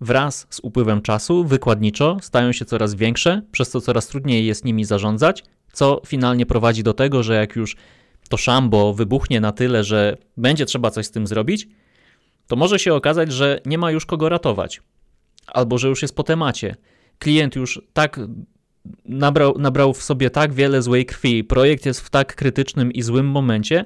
wraz 0.00 0.46
z 0.50 0.60
upływem 0.62 1.02
czasu 1.02 1.44
wykładniczo 1.44 2.16
stają 2.20 2.52
się 2.52 2.64
coraz 2.64 2.94
większe, 2.94 3.42
przez 3.52 3.70
co 3.70 3.80
coraz 3.80 4.06
trudniej 4.06 4.46
jest 4.46 4.64
nimi 4.64 4.84
zarządzać, 4.84 5.44
co 5.72 6.00
finalnie 6.06 6.46
prowadzi 6.46 6.82
do 6.82 6.94
tego, 6.94 7.22
że 7.22 7.34
jak 7.34 7.56
już 7.56 7.76
to 8.28 8.36
szambo 8.36 8.94
wybuchnie 8.94 9.40
na 9.40 9.52
tyle, 9.52 9.84
że 9.84 10.16
będzie 10.36 10.66
trzeba 10.66 10.90
coś 10.90 11.06
z 11.06 11.10
tym 11.10 11.26
zrobić, 11.26 11.68
to 12.46 12.56
może 12.56 12.78
się 12.78 12.94
okazać, 12.94 13.32
że 13.32 13.60
nie 13.66 13.78
ma 13.78 13.90
już 13.90 14.06
kogo 14.06 14.28
ratować, 14.28 14.82
albo 15.46 15.78
że 15.78 15.88
już 15.88 16.02
jest 16.02 16.16
po 16.16 16.22
temacie. 16.22 16.76
Klient 17.18 17.56
już 17.56 17.82
tak 17.92 18.20
nabrał, 19.04 19.58
nabrał 19.58 19.94
w 19.94 20.02
sobie 20.02 20.30
tak 20.30 20.52
wiele 20.52 20.82
złej 20.82 21.06
krwi, 21.06 21.44
projekt 21.44 21.86
jest 21.86 22.00
w 22.00 22.10
tak 22.10 22.34
krytycznym 22.34 22.92
i 22.92 23.02
złym 23.02 23.26
momencie, 23.26 23.84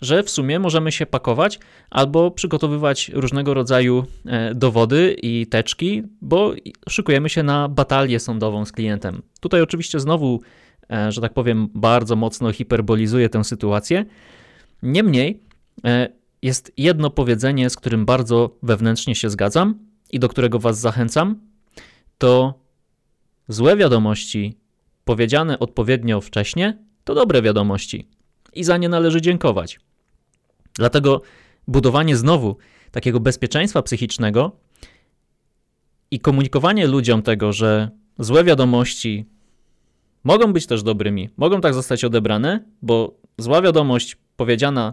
że 0.00 0.22
w 0.22 0.30
sumie 0.30 0.58
możemy 0.58 0.92
się 0.92 1.06
pakować 1.06 1.58
albo 1.90 2.30
przygotowywać 2.30 3.10
różnego 3.14 3.54
rodzaju 3.54 4.04
e, 4.26 4.54
dowody 4.54 5.16
i 5.22 5.46
teczki, 5.46 6.02
bo 6.20 6.52
szykujemy 6.88 7.28
się 7.28 7.42
na 7.42 7.68
batalię 7.68 8.20
sądową 8.20 8.64
z 8.64 8.72
klientem. 8.72 9.22
Tutaj 9.40 9.62
oczywiście 9.62 10.00
znowu, 10.00 10.40
e, 10.90 11.12
że 11.12 11.20
tak 11.20 11.34
powiem, 11.34 11.68
bardzo 11.74 12.16
mocno 12.16 12.52
hiperbolizuję 12.52 13.28
tę 13.28 13.44
sytuację. 13.44 14.04
Niemniej 14.82 15.40
e, 15.84 16.08
jest 16.42 16.72
jedno 16.76 17.10
powiedzenie, 17.10 17.70
z 17.70 17.76
którym 17.76 18.06
bardzo 18.06 18.56
wewnętrznie 18.62 19.14
się 19.14 19.30
zgadzam 19.30 19.74
i 20.10 20.18
do 20.18 20.28
którego 20.28 20.58
Was 20.58 20.80
zachęcam. 20.80 21.40
To 22.18 22.54
złe 23.48 23.76
wiadomości 23.76 24.56
powiedziane 25.04 25.58
odpowiednio 25.58 26.20
wcześnie 26.20 26.78
to 27.04 27.14
dobre 27.14 27.42
wiadomości 27.42 28.08
i 28.52 28.64
za 28.64 28.76
nie 28.76 28.88
należy 28.88 29.20
dziękować. 29.20 29.80
Dlatego 30.74 31.22
budowanie 31.68 32.16
znowu 32.16 32.56
takiego 32.90 33.20
bezpieczeństwa 33.20 33.82
psychicznego 33.82 34.56
i 36.10 36.20
komunikowanie 36.20 36.86
ludziom 36.86 37.22
tego, 37.22 37.52
że 37.52 37.90
złe 38.18 38.44
wiadomości 38.44 39.26
mogą 40.24 40.52
być 40.52 40.66
też 40.66 40.82
dobrymi, 40.82 41.28
mogą 41.36 41.60
tak 41.60 41.74
zostać 41.74 42.04
odebrane, 42.04 42.64
bo 42.82 43.14
zła 43.38 43.62
wiadomość 43.62 44.16
powiedziana 44.36 44.92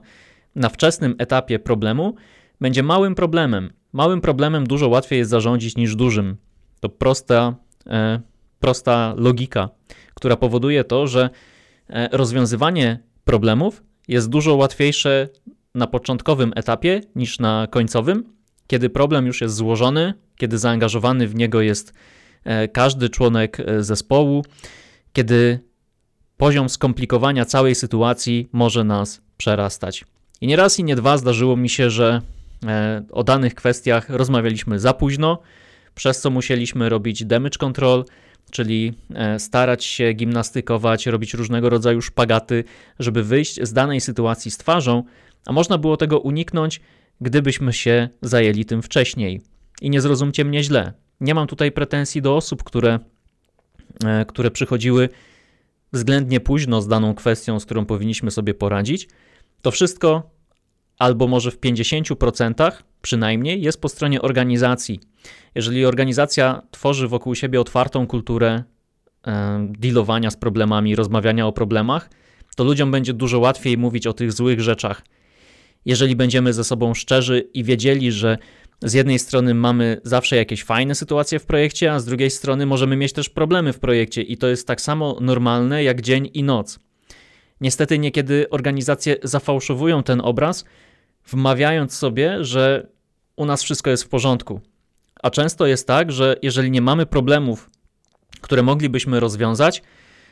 na 0.55 0.69
wczesnym 0.69 1.15
etapie 1.17 1.59
problemu 1.59 2.15
będzie 2.61 2.83
małym 2.83 3.15
problemem. 3.15 3.73
Małym 3.93 4.21
problemem 4.21 4.67
dużo 4.67 4.87
łatwiej 4.87 5.19
jest 5.19 5.31
zarządzić 5.31 5.77
niż 5.77 5.95
dużym. 5.95 6.37
To 6.79 6.89
prosta, 6.89 7.55
e, 7.87 8.21
prosta 8.59 9.13
logika, 9.17 9.69
która 10.13 10.35
powoduje 10.35 10.83
to, 10.83 11.07
że 11.07 11.29
e, 11.89 12.09
rozwiązywanie 12.11 12.99
problemów 13.25 13.83
jest 14.07 14.29
dużo 14.29 14.55
łatwiejsze 14.55 15.29
na 15.77 15.87
początkowym 15.87 16.51
etapie 16.55 17.01
niż 17.15 17.39
na 17.39 17.67
końcowym, 17.71 18.23
kiedy 18.67 18.89
problem 18.89 19.25
już 19.25 19.41
jest 19.41 19.55
złożony, 19.55 20.13
kiedy 20.37 20.57
zaangażowany 20.57 21.27
w 21.27 21.35
niego 21.35 21.61
jest 21.61 21.93
e, 22.43 22.67
każdy 22.67 23.09
członek 23.09 23.59
e, 23.59 23.83
zespołu, 23.83 24.45
kiedy 25.13 25.59
poziom 26.37 26.69
skomplikowania 26.69 27.45
całej 27.45 27.75
sytuacji 27.75 28.49
może 28.51 28.83
nas 28.83 29.21
przerastać. 29.37 30.05
I 30.41 30.47
nie 30.47 30.55
raz 30.55 30.79
i 30.79 30.83
nie 30.83 30.95
dwa 30.95 31.17
zdarzyło 31.17 31.57
mi 31.57 31.69
się, 31.69 31.89
że 31.89 32.21
e, 32.65 33.03
o 33.11 33.23
danych 33.23 33.55
kwestiach 33.55 34.09
rozmawialiśmy 34.09 34.79
za 34.79 34.93
późno, 34.93 35.39
przez 35.95 36.21
co 36.21 36.29
musieliśmy 36.29 36.89
robić 36.89 37.25
damage 37.25 37.57
control, 37.57 38.05
czyli 38.51 38.93
starać 39.37 39.85
się 39.85 40.13
gimnastykować, 40.13 41.05
robić 41.05 41.33
różnego 41.33 41.69
rodzaju 41.69 42.01
szpagaty, 42.01 42.63
żeby 42.99 43.23
wyjść 43.23 43.59
z 43.61 43.73
danej 43.73 44.01
sytuacji 44.01 44.51
z 44.51 44.57
twarzą, 44.57 45.03
a 45.45 45.53
można 45.53 45.77
było 45.77 45.97
tego 45.97 46.19
uniknąć, 46.19 46.81
gdybyśmy 47.21 47.73
się 47.73 48.09
zajęli 48.21 48.65
tym 48.65 48.81
wcześniej. 48.81 49.41
I 49.81 49.89
nie 49.89 50.01
zrozumcie 50.01 50.45
mnie 50.45 50.63
źle. 50.63 50.93
Nie 51.21 51.35
mam 51.35 51.47
tutaj 51.47 51.71
pretensji 51.71 52.21
do 52.21 52.35
osób, 52.35 52.63
które, 52.63 52.99
e, 54.05 54.25
które 54.25 54.51
przychodziły 54.51 55.09
względnie 55.93 56.39
późno 56.39 56.81
z 56.81 56.87
daną 56.87 57.13
kwestią, 57.13 57.59
z 57.59 57.65
którą 57.65 57.85
powinniśmy 57.85 58.31
sobie 58.31 58.53
poradzić. 58.53 59.07
To 59.61 59.71
wszystko, 59.71 60.29
albo 60.97 61.27
może 61.27 61.51
w 61.51 61.59
50% 61.59 62.83
przynajmniej, 63.01 63.61
jest 63.61 63.81
po 63.81 63.89
stronie 63.89 64.21
organizacji. 64.21 64.99
Jeżeli 65.55 65.85
organizacja 65.85 66.61
tworzy 66.71 67.07
wokół 67.07 67.35
siebie 67.35 67.61
otwartą 67.61 68.07
kulturę 68.07 68.63
dealowania 69.69 70.31
z 70.31 70.37
problemami, 70.37 70.95
rozmawiania 70.95 71.47
o 71.47 71.51
problemach, 71.51 72.09
to 72.55 72.63
ludziom 72.63 72.91
będzie 72.91 73.13
dużo 73.13 73.39
łatwiej 73.39 73.77
mówić 73.77 74.07
o 74.07 74.13
tych 74.13 74.31
złych 74.31 74.61
rzeczach 74.61 75.01
jeżeli 75.87 76.15
będziemy 76.15 76.53
ze 76.53 76.63
sobą 76.63 76.93
szczerzy 76.93 77.49
i 77.53 77.63
wiedzieli, 77.63 78.11
że 78.11 78.37
z 78.81 78.93
jednej 78.93 79.19
strony 79.19 79.53
mamy 79.53 80.01
zawsze 80.03 80.35
jakieś 80.35 80.63
fajne 80.63 80.95
sytuacje 80.95 81.39
w 81.39 81.45
projekcie, 81.45 81.93
a 81.93 81.99
z 81.99 82.05
drugiej 82.05 82.29
strony 82.29 82.65
możemy 82.65 82.95
mieć 82.95 83.13
też 83.13 83.29
problemy 83.29 83.73
w 83.73 83.79
projekcie 83.79 84.21
i 84.21 84.37
to 84.37 84.47
jest 84.47 84.67
tak 84.67 84.81
samo 84.81 85.17
normalne 85.21 85.83
jak 85.83 86.01
dzień 86.01 86.29
i 86.33 86.43
noc. 86.43 86.79
Niestety 87.61 87.99
niekiedy 87.99 88.49
organizacje 88.49 89.15
zafałszowują 89.23 90.03
ten 90.03 90.21
obraz, 90.21 90.65
wmawiając 91.27 91.93
sobie, 91.93 92.43
że 92.43 92.87
u 93.35 93.45
nas 93.45 93.63
wszystko 93.63 93.89
jest 93.89 94.03
w 94.03 94.09
porządku. 94.09 94.61
A 95.23 95.29
często 95.29 95.67
jest 95.67 95.87
tak, 95.87 96.11
że 96.11 96.35
jeżeli 96.41 96.71
nie 96.71 96.81
mamy 96.81 97.05
problemów, 97.05 97.69
które 98.41 98.63
moglibyśmy 98.63 99.19
rozwiązać, 99.19 99.83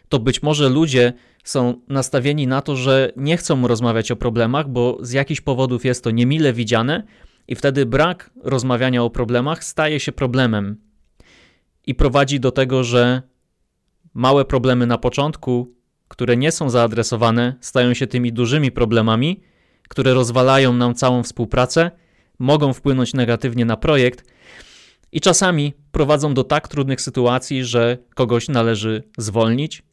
to 0.09 0.19
być 0.19 0.43
może 0.43 0.69
ludzie 0.69 1.13
są 1.43 1.81
nastawieni 1.87 2.47
na 2.47 2.61
to, 2.61 2.75
że 2.75 3.11
nie 3.15 3.37
chcą 3.37 3.67
rozmawiać 3.67 4.11
o 4.11 4.15
problemach, 4.15 4.69
bo 4.69 4.97
z 5.01 5.11
jakichś 5.11 5.41
powodów 5.41 5.85
jest 5.85 6.03
to 6.03 6.11
niemile 6.11 6.53
widziane, 6.53 7.03
i 7.47 7.55
wtedy 7.55 7.85
brak 7.85 8.31
rozmawiania 8.43 9.03
o 9.03 9.09
problemach 9.09 9.63
staje 9.63 9.99
się 9.99 10.11
problemem 10.11 10.77
i 11.87 11.95
prowadzi 11.95 12.39
do 12.39 12.51
tego, 12.51 12.83
że 12.83 13.21
małe 14.13 14.45
problemy 14.45 14.87
na 14.87 14.97
początku, 14.97 15.75
które 16.07 16.37
nie 16.37 16.51
są 16.51 16.69
zaadresowane, 16.69 17.55
stają 17.61 17.93
się 17.93 18.07
tymi 18.07 18.33
dużymi 18.33 18.71
problemami, 18.71 19.41
które 19.89 20.13
rozwalają 20.13 20.73
nam 20.73 20.95
całą 20.95 21.23
współpracę, 21.23 21.91
mogą 22.39 22.73
wpłynąć 22.73 23.13
negatywnie 23.13 23.65
na 23.65 23.77
projekt 23.77 24.25
i 25.11 25.21
czasami 25.21 25.73
prowadzą 25.91 26.33
do 26.33 26.43
tak 26.43 26.67
trudnych 26.67 27.01
sytuacji, 27.01 27.65
że 27.65 27.97
kogoś 28.15 28.47
należy 28.47 29.03
zwolnić, 29.17 29.83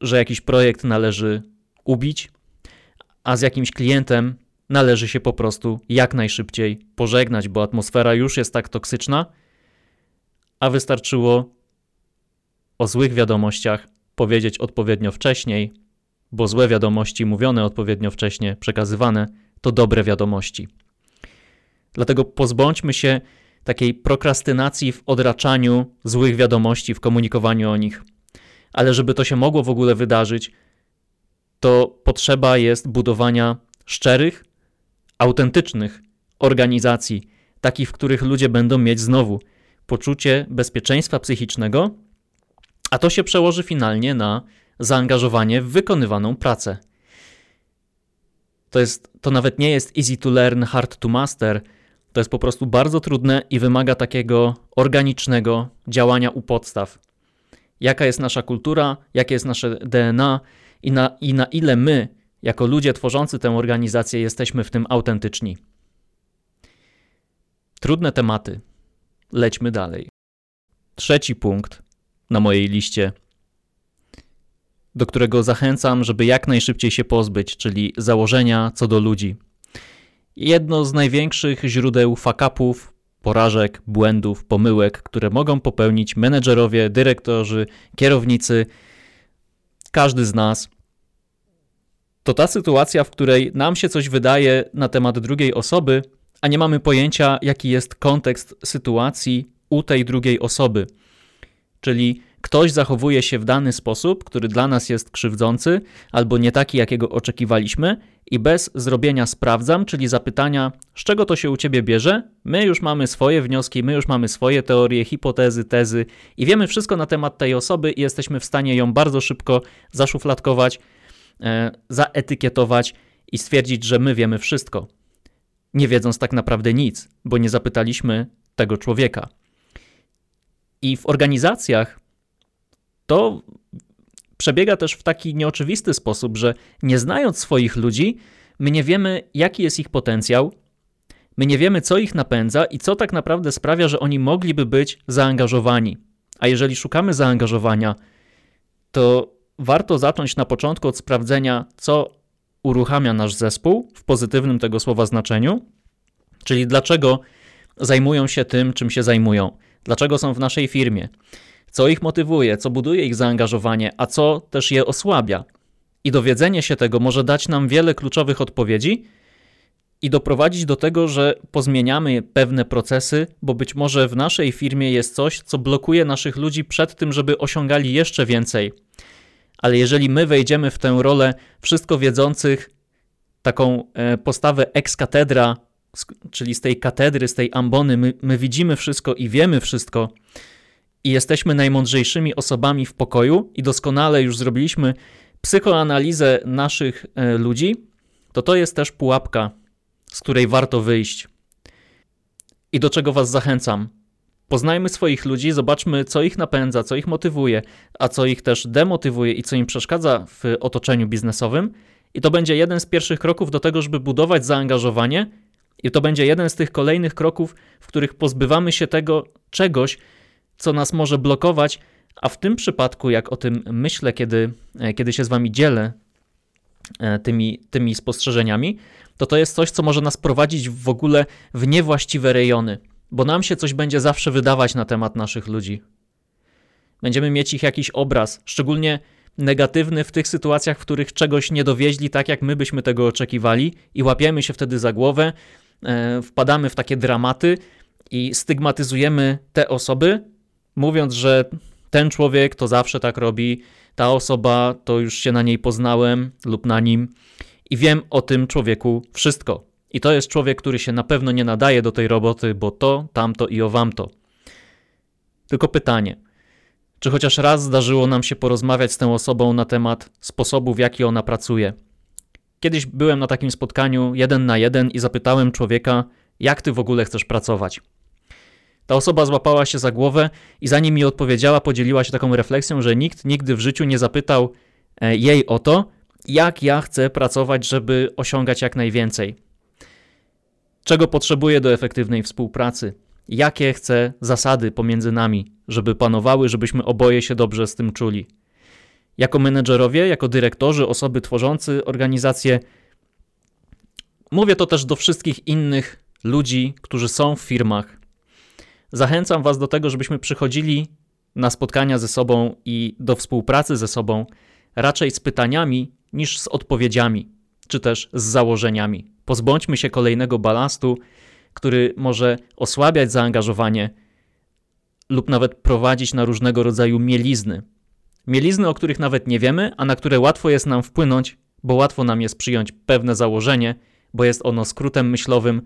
że 0.00 0.16
jakiś 0.16 0.40
projekt 0.40 0.84
należy 0.84 1.42
ubić, 1.84 2.30
a 3.24 3.36
z 3.36 3.40
jakimś 3.40 3.70
klientem 3.70 4.34
należy 4.68 5.08
się 5.08 5.20
po 5.20 5.32
prostu 5.32 5.80
jak 5.88 6.14
najszybciej 6.14 6.78
pożegnać, 6.96 7.48
bo 7.48 7.62
atmosfera 7.62 8.14
już 8.14 8.36
jest 8.36 8.52
tak 8.52 8.68
toksyczna, 8.68 9.26
a 10.60 10.70
wystarczyło 10.70 11.54
o 12.78 12.86
złych 12.86 13.14
wiadomościach 13.14 13.88
powiedzieć 14.14 14.58
odpowiednio 14.58 15.12
wcześniej, 15.12 15.72
bo 16.32 16.48
złe 16.48 16.68
wiadomości 16.68 17.26
mówione 17.26 17.64
odpowiednio 17.64 18.10
wcześnie, 18.10 18.56
przekazywane, 18.60 19.26
to 19.60 19.72
dobre 19.72 20.04
wiadomości. 20.04 20.68
Dlatego 21.92 22.24
pozbądźmy 22.24 22.92
się 22.92 23.20
takiej 23.64 23.94
prokrastynacji 23.94 24.92
w 24.92 25.02
odraczaniu 25.06 25.94
złych 26.04 26.36
wiadomości, 26.36 26.94
w 26.94 27.00
komunikowaniu 27.00 27.70
o 27.70 27.76
nich 27.76 28.02
ale 28.72 28.94
żeby 28.94 29.14
to 29.14 29.24
się 29.24 29.36
mogło 29.36 29.62
w 29.62 29.70
ogóle 29.70 29.94
wydarzyć, 29.94 30.52
to 31.60 31.98
potrzeba 32.04 32.58
jest 32.58 32.88
budowania 32.88 33.56
szczerych, 33.86 34.44
autentycznych 35.18 36.02
organizacji, 36.38 37.28
takich, 37.60 37.88
w 37.88 37.92
których 37.92 38.22
ludzie 38.22 38.48
będą 38.48 38.78
mieć 38.78 39.00
znowu 39.00 39.40
poczucie 39.86 40.46
bezpieczeństwa 40.48 41.20
psychicznego, 41.20 41.90
a 42.90 42.98
to 42.98 43.10
się 43.10 43.24
przełoży 43.24 43.62
finalnie 43.62 44.14
na 44.14 44.42
zaangażowanie 44.78 45.62
w 45.62 45.70
wykonywaną 45.70 46.36
pracę. 46.36 46.78
To, 48.70 48.80
jest, 48.80 49.10
to 49.20 49.30
nawet 49.30 49.58
nie 49.58 49.70
jest 49.70 49.98
easy 49.98 50.16
to 50.16 50.30
learn, 50.30 50.62
hard 50.62 50.96
to 50.96 51.08
master. 51.08 51.62
To 52.18 52.20
jest 52.20 52.30
po 52.30 52.38
prostu 52.38 52.66
bardzo 52.66 53.00
trudne 53.00 53.42
i 53.50 53.58
wymaga 53.58 53.94
takiego 53.94 54.54
organicznego 54.76 55.68
działania 55.88 56.30
u 56.30 56.42
podstaw 56.42 56.98
jaka 57.80 58.06
jest 58.06 58.20
nasza 58.20 58.42
kultura, 58.42 58.96
jakie 59.14 59.34
jest 59.34 59.44
nasze 59.44 59.76
DNA 59.76 60.40
i 60.82 60.92
na, 60.92 61.16
i 61.20 61.34
na 61.34 61.44
ile 61.44 61.76
my 61.76 62.08
jako 62.42 62.66
ludzie 62.66 62.92
tworzący 62.92 63.38
tę 63.38 63.56
organizację 63.56 64.20
jesteśmy 64.20 64.64
w 64.64 64.70
tym 64.70 64.86
autentyczni. 64.88 65.56
Trudne 67.80 68.12
tematy. 68.12 68.60
Lećmy 69.32 69.70
dalej. 69.70 70.08
Trzeci 70.94 71.36
punkt 71.36 71.82
na 72.30 72.40
mojej 72.40 72.68
liście, 72.68 73.12
do 74.94 75.06
którego 75.06 75.42
zachęcam, 75.42 76.04
żeby 76.04 76.24
jak 76.24 76.48
najszybciej 76.48 76.90
się 76.90 77.04
pozbyć, 77.04 77.56
czyli 77.56 77.92
założenia 77.96 78.70
co 78.74 78.88
do 78.88 79.00
ludzi. 79.00 79.36
Jedno 80.40 80.84
z 80.84 80.92
największych 80.92 81.62
źródeł 81.64 82.16
fakapów, 82.16 82.92
porażek, 83.22 83.82
błędów, 83.86 84.44
pomyłek, 84.44 85.02
które 85.02 85.30
mogą 85.30 85.60
popełnić 85.60 86.16
menedżerowie, 86.16 86.90
dyrektorzy, 86.90 87.66
kierownicy, 87.96 88.66
każdy 89.90 90.24
z 90.24 90.34
nas, 90.34 90.68
to 92.22 92.34
ta 92.34 92.46
sytuacja, 92.46 93.04
w 93.04 93.10
której 93.10 93.50
nam 93.54 93.76
się 93.76 93.88
coś 93.88 94.08
wydaje 94.08 94.64
na 94.74 94.88
temat 94.88 95.18
drugiej 95.18 95.54
osoby, 95.54 96.02
a 96.40 96.48
nie 96.48 96.58
mamy 96.58 96.80
pojęcia, 96.80 97.38
jaki 97.42 97.68
jest 97.68 97.94
kontekst 97.94 98.54
sytuacji 98.64 99.50
u 99.70 99.82
tej 99.82 100.04
drugiej 100.04 100.40
osoby. 100.40 100.86
Czyli 101.80 102.22
ktoś 102.40 102.72
zachowuje 102.72 103.22
się 103.22 103.38
w 103.38 103.44
dany 103.44 103.72
sposób, 103.72 104.24
który 104.24 104.48
dla 104.48 104.68
nas 104.68 104.88
jest 104.88 105.10
krzywdzący 105.10 105.80
albo 106.12 106.38
nie 106.38 106.52
taki, 106.52 106.78
jakiego 106.78 107.08
oczekiwaliśmy, 107.08 107.96
i 108.30 108.38
bez 108.38 108.70
zrobienia 108.74 109.26
sprawdzam, 109.26 109.84
czyli 109.84 110.08
zapytania, 110.08 110.72
z 110.94 111.04
czego 111.04 111.24
to 111.24 111.36
się 111.36 111.50
u 111.50 111.56
ciebie 111.56 111.82
bierze, 111.82 112.22
my 112.44 112.64
już 112.64 112.82
mamy 112.82 113.06
swoje 113.06 113.42
wnioski, 113.42 113.82
my 113.82 113.92
już 113.92 114.08
mamy 114.08 114.28
swoje 114.28 114.62
teorie, 114.62 115.04
hipotezy, 115.04 115.64
tezy 115.64 116.06
i 116.36 116.46
wiemy 116.46 116.66
wszystko 116.66 116.96
na 116.96 117.06
temat 117.06 117.38
tej 117.38 117.54
osoby 117.54 117.92
i 117.92 118.00
jesteśmy 118.00 118.40
w 118.40 118.44
stanie 118.44 118.74
ją 118.76 118.92
bardzo 118.92 119.20
szybko 119.20 119.62
zaszufladkować, 119.92 120.80
e, 121.40 121.70
zaetykietować 121.88 122.94
i 123.32 123.38
stwierdzić, 123.38 123.84
że 123.84 123.98
my 123.98 124.14
wiemy 124.14 124.38
wszystko, 124.38 124.88
nie 125.74 125.88
wiedząc 125.88 126.18
tak 126.18 126.32
naprawdę 126.32 126.74
nic, 126.74 127.08
bo 127.24 127.38
nie 127.38 127.48
zapytaliśmy 127.48 128.26
tego 128.56 128.76
człowieka. 128.76 129.28
I 130.82 130.96
w 130.96 131.06
organizacjach 131.06 132.00
to 133.08 133.42
przebiega 134.36 134.76
też 134.76 134.92
w 134.92 135.02
taki 135.02 135.34
nieoczywisty 135.34 135.94
sposób, 135.94 136.36
że 136.36 136.54
nie 136.82 136.98
znając 136.98 137.38
swoich 137.38 137.76
ludzi, 137.76 138.16
my 138.58 138.70
nie 138.70 138.84
wiemy, 138.84 139.22
jaki 139.34 139.62
jest 139.62 139.78
ich 139.80 139.88
potencjał, 139.88 140.52
my 141.36 141.46
nie 141.46 141.58
wiemy, 141.58 141.80
co 141.80 141.98
ich 141.98 142.14
napędza 142.14 142.64
i 142.64 142.78
co 142.78 142.96
tak 142.96 143.12
naprawdę 143.12 143.52
sprawia, 143.52 143.88
że 143.88 144.00
oni 144.00 144.18
mogliby 144.18 144.66
być 144.66 144.98
zaangażowani. 145.06 145.96
A 146.38 146.48
jeżeli 146.48 146.76
szukamy 146.76 147.14
zaangażowania, 147.14 147.94
to 148.90 149.34
warto 149.58 149.98
zacząć 149.98 150.36
na 150.36 150.44
początku 150.44 150.88
od 150.88 150.96
sprawdzenia, 150.96 151.64
co 151.76 152.10
uruchamia 152.62 153.12
nasz 153.12 153.34
zespół 153.34 153.92
w 153.94 154.04
pozytywnym 154.04 154.58
tego 154.58 154.80
słowa 154.80 155.06
znaczeniu, 155.06 155.66
czyli 156.44 156.66
dlaczego 156.66 157.20
zajmują 157.76 158.26
się 158.26 158.44
tym, 158.44 158.72
czym 158.72 158.90
się 158.90 159.02
zajmują, 159.02 159.56
dlaczego 159.84 160.18
są 160.18 160.34
w 160.34 160.38
naszej 160.38 160.68
firmie, 160.68 161.08
co 161.70 161.88
ich 161.88 162.02
motywuje, 162.02 162.56
co 162.56 162.70
buduje 162.70 163.04
ich 163.04 163.14
zaangażowanie, 163.14 163.92
a 163.96 164.06
co 164.06 164.40
też 164.50 164.70
je 164.70 164.86
osłabia. 164.86 165.44
I 166.04 166.10
dowiedzenie 166.10 166.62
się 166.62 166.76
tego 166.76 167.00
może 167.00 167.24
dać 167.24 167.48
nam 167.48 167.68
wiele 167.68 167.94
kluczowych 167.94 168.40
odpowiedzi 168.40 169.04
i 170.02 170.10
doprowadzić 170.10 170.64
do 170.64 170.76
tego, 170.76 171.08
że 171.08 171.34
pozmieniamy 171.50 172.22
pewne 172.22 172.64
procesy, 172.64 173.26
bo 173.42 173.54
być 173.54 173.74
może 173.74 174.08
w 174.08 174.16
naszej 174.16 174.52
firmie 174.52 174.92
jest 174.92 175.14
coś, 175.14 175.40
co 175.40 175.58
blokuje 175.58 176.04
naszych 176.04 176.36
ludzi 176.36 176.64
przed 176.64 176.94
tym, 176.94 177.12
żeby 177.12 177.38
osiągali 177.38 177.92
jeszcze 177.92 178.26
więcej. 178.26 178.72
Ale 179.58 179.78
jeżeli 179.78 180.10
my 180.10 180.26
wejdziemy 180.26 180.70
w 180.70 180.78
tę 180.78 180.98
rolę 181.00 181.34
wszystko 181.60 181.98
wiedzących, 181.98 182.70
taką 183.42 183.84
e, 183.94 184.18
postawę 184.18 184.66
ex 184.74 184.96
katedra, 184.96 185.56
czyli 186.30 186.54
z 186.54 186.60
tej 186.60 186.76
katedry, 186.76 187.28
z 187.28 187.34
tej 187.34 187.50
ambony, 187.52 187.96
my, 187.96 188.12
my 188.22 188.38
widzimy 188.38 188.76
wszystko 188.76 189.14
i 189.14 189.28
wiemy 189.28 189.60
wszystko, 189.60 190.08
i 191.04 191.10
jesteśmy 191.10 191.54
najmądrzejszymi 191.54 192.36
osobami 192.36 192.86
w 192.86 192.94
pokoju 192.94 193.52
i 193.54 193.62
doskonale 193.62 194.22
już 194.22 194.36
zrobiliśmy 194.36 194.94
psychoanalizę 195.40 196.40
naszych 196.44 197.06
e, 197.14 197.38
ludzi, 197.38 197.76
to 198.32 198.42
to 198.42 198.56
jest 198.56 198.76
też 198.76 198.92
pułapka, 198.92 199.50
z 200.06 200.20
której 200.20 200.46
warto 200.46 200.80
wyjść. 200.80 201.28
I 202.72 202.80
do 202.80 202.90
czego 202.90 203.12
Was 203.12 203.30
zachęcam. 203.30 203.88
Poznajmy 204.48 204.88
swoich 204.88 205.24
ludzi, 205.24 205.52
zobaczmy, 205.52 206.04
co 206.04 206.22
ich 206.22 206.38
napędza, 206.38 206.82
co 206.82 206.96
ich 206.96 207.06
motywuje, 207.06 207.62
a 207.98 208.08
co 208.08 208.26
ich 208.26 208.42
też 208.42 208.66
demotywuje 208.66 209.32
i 209.32 209.42
co 209.42 209.56
im 209.56 209.66
przeszkadza 209.66 210.24
w 210.28 210.44
otoczeniu 210.60 211.08
biznesowym. 211.08 211.72
I 212.14 212.20
to 212.20 212.30
będzie 212.30 212.56
jeden 212.56 212.80
z 212.80 212.86
pierwszych 212.86 213.18
kroków 213.18 213.50
do 213.50 213.60
tego, 213.60 213.82
żeby 213.82 214.00
budować 214.00 214.46
zaangażowanie, 214.46 215.30
i 215.82 215.90
to 215.90 216.00
będzie 216.00 216.26
jeden 216.26 216.50
z 216.50 216.54
tych 216.54 216.72
kolejnych 216.72 217.14
kroków, 217.14 217.54
w 217.80 217.86
których 217.86 218.14
pozbywamy 218.14 218.72
się 218.72 218.86
tego 218.86 219.24
czegoś, 219.50 219.98
co 220.58 220.72
nas 220.72 220.92
może 220.92 221.18
blokować, 221.18 221.78
a 222.22 222.28
w 222.28 222.40
tym 222.40 222.56
przypadku, 222.56 223.10
jak 223.10 223.32
o 223.32 223.36
tym 223.36 223.62
myślę, 223.72 224.12
kiedy, 224.12 224.52
e, 224.80 224.94
kiedy 224.94 225.12
się 225.12 225.24
z 225.24 225.28
Wami 225.28 225.52
dzielę 225.52 225.92
e, 227.00 227.18
tymi, 227.18 227.60
tymi 227.70 227.94
spostrzeżeniami, 227.94 228.78
to 229.16 229.26
to 229.26 229.36
jest 229.36 229.54
coś, 229.54 229.70
co 229.70 229.82
może 229.82 230.00
nas 230.00 230.16
prowadzić 230.16 230.70
w 230.70 230.88
ogóle 230.88 231.26
w 231.54 231.66
niewłaściwe 231.66 232.32
rejony, 232.32 232.78
bo 233.10 233.24
nam 233.24 233.42
się 233.42 233.56
coś 233.56 233.74
będzie 233.74 234.00
zawsze 234.00 234.30
wydawać 234.30 234.74
na 234.74 234.84
temat 234.84 235.16
naszych 235.16 235.48
ludzi. 235.48 235.82
Będziemy 237.02 237.30
mieć 237.30 237.54
ich 237.54 237.62
jakiś 237.62 237.90
obraz, 237.90 238.42
szczególnie 238.44 238.98
negatywny 239.38 240.04
w 240.04 240.12
tych 240.12 240.28
sytuacjach, 240.28 240.78
w 240.78 240.82
których 240.82 241.12
czegoś 241.12 241.50
nie 241.50 241.64
dowieźli 241.64 242.10
tak, 242.10 242.28
jak 242.28 242.42
my 242.42 242.56
byśmy 242.56 242.82
tego 242.82 243.06
oczekiwali, 243.06 243.74
i 243.94 244.02
łapiemy 244.02 244.42
się 244.42 244.52
wtedy 244.52 244.78
za 244.78 244.92
głowę, 244.92 245.32
e, 245.82 246.22
wpadamy 246.22 246.70
w 246.70 246.74
takie 246.74 246.96
dramaty 246.96 247.58
i 248.10 248.34
stygmatyzujemy 248.34 249.38
te 249.52 249.68
osoby, 249.68 250.24
mówiąc, 250.78 251.14
że 251.14 251.44
ten 251.90 252.10
człowiek 252.10 252.54
to 252.54 252.68
zawsze 252.68 253.00
tak 253.00 253.18
robi, 253.18 253.62
ta 253.94 254.12
osoba 254.12 254.74
to 254.84 255.00
już 255.00 255.14
się 255.14 255.32
na 255.32 255.42
niej 255.42 255.58
poznałem 255.58 256.30
lub 256.44 256.66
na 256.66 256.80
nim 256.80 257.14
i 257.70 257.76
wiem 257.76 258.02
o 258.10 258.22
tym 258.22 258.46
człowieku 258.46 259.02
wszystko. 259.12 259.64
I 259.90 260.00
to 260.00 260.12
jest 260.12 260.28
człowiek, 260.28 260.58
który 260.58 260.78
się 260.78 260.92
na 260.92 261.04
pewno 261.04 261.32
nie 261.32 261.44
nadaje 261.44 261.82
do 261.82 261.92
tej 261.92 262.08
roboty, 262.08 262.54
bo 262.54 262.70
to, 262.70 263.08
tamto 263.12 263.46
i 263.46 263.62
owamto. 263.62 264.10
Tylko 265.48 265.68
pytanie, 265.68 266.16
czy 266.98 267.10
chociaż 267.10 267.38
raz 267.38 267.62
zdarzyło 267.62 268.06
nam 268.06 268.22
się 268.22 268.36
porozmawiać 268.36 268.92
z 268.92 268.98
tą 268.98 269.14
osobą 269.14 269.52
na 269.52 269.64
temat 269.64 270.10
sposobu, 270.20 270.74
w 270.74 270.78
jaki 270.78 271.04
ona 271.04 271.22
pracuje? 271.22 271.72
Kiedyś 272.60 272.86
byłem 272.86 273.18
na 273.18 273.26
takim 273.26 273.50
spotkaniu 273.50 274.14
jeden 274.14 274.46
na 274.46 274.58
jeden 274.58 274.90
i 274.90 274.98
zapytałem 274.98 275.52
człowieka, 275.52 276.04
jak 276.40 276.62
ty 276.62 276.72
w 276.72 276.78
ogóle 276.78 277.04
chcesz 277.04 277.24
pracować. 277.24 277.80
Ta 278.88 278.94
osoba 278.94 279.26
złapała 279.26 279.66
się 279.66 279.78
za 279.78 279.90
głowę 279.90 280.30
i 280.60 280.68
zanim 280.68 280.94
mi 280.94 281.04
odpowiedziała, 281.04 281.60
podzieliła 281.60 282.04
się 282.04 282.12
taką 282.12 282.36
refleksją, 282.36 282.82
że 282.82 282.96
nikt 282.96 283.24
nigdy 283.24 283.56
w 283.56 283.60
życiu 283.60 283.84
nie 283.84 283.98
zapytał 283.98 284.52
e, 285.00 285.16
jej 285.16 285.46
o 285.46 285.58
to, 285.58 285.88
jak 286.28 286.62
ja 286.62 286.80
chcę 286.80 287.10
pracować, 287.10 287.68
żeby 287.68 288.08
osiągać 288.16 288.62
jak 288.62 288.76
najwięcej. 288.76 289.36
Czego 290.84 291.08
potrzebuję 291.08 291.60
do 291.60 291.72
efektywnej 291.72 292.22
współpracy? 292.22 292.94
Jakie 293.28 293.72
chcę 293.72 294.12
zasady 294.20 294.70
pomiędzy 294.70 295.12
nami, 295.12 295.52
żeby 295.68 295.94
panowały, 295.94 296.48
żebyśmy 296.48 296.84
oboje 296.84 297.22
się 297.22 297.34
dobrze 297.34 297.66
z 297.66 297.74
tym 297.74 297.92
czuli? 297.92 298.26
Jako 299.18 299.38
menedżerowie, 299.38 300.08
jako 300.08 300.28
dyrektorzy, 300.28 300.86
osoby 300.86 301.20
tworzący 301.20 301.84
organizację, 301.84 302.60
mówię 304.30 304.56
to 304.56 304.66
też 304.66 304.84
do 304.84 304.96
wszystkich 304.96 305.46
innych 305.46 306.04
ludzi, 306.24 306.74
którzy 306.80 307.08
są 307.08 307.36
w 307.36 307.40
firmach, 307.40 307.97
Zachęcam 308.92 309.42
Was 309.42 309.58
do 309.58 309.68
tego, 309.68 309.90
żebyśmy 309.90 310.18
przychodzili 310.18 310.86
na 311.36 311.50
spotkania 311.50 311.98
ze 311.98 312.08
sobą 312.08 312.56
i 312.64 312.96
do 313.00 313.16
współpracy 313.16 313.76
ze 313.76 313.88
sobą 313.88 314.26
raczej 314.76 315.10
z 315.10 315.20
pytaniami 315.20 315.92
niż 316.12 316.38
z 316.38 316.48
odpowiedziami, 316.48 317.28
czy 317.68 317.80
też 317.80 318.10
z 318.12 318.22
założeniami. 318.22 319.10
Pozbądźmy 319.24 319.76
się 319.76 319.90
kolejnego 319.90 320.38
balastu, 320.38 320.98
który 321.54 321.94
może 321.96 322.36
osłabiać 322.56 323.12
zaangażowanie 323.12 323.90
lub 325.08 325.28
nawet 325.28 325.54
prowadzić 325.54 326.14
na 326.14 326.24
różnego 326.24 326.62
rodzaju 326.62 326.98
mielizny. 326.98 327.62
Mielizny, 328.26 328.68
o 328.68 328.74
których 328.74 328.98
nawet 328.98 329.26
nie 329.26 329.38
wiemy, 329.38 329.72
a 329.76 329.84
na 329.84 329.96
które 329.96 330.20
łatwo 330.20 330.50
jest 330.50 330.66
nam 330.66 330.82
wpłynąć, 330.82 331.38
bo 331.62 331.74
łatwo 331.74 332.04
nam 332.04 332.22
jest 332.22 332.38
przyjąć 332.38 332.72
pewne 332.72 333.16
założenie, 333.16 333.74
bo 334.14 334.24
jest 334.24 334.40
ono 334.44 334.64
skrótem 334.64 335.10
myślowym, 335.10 335.62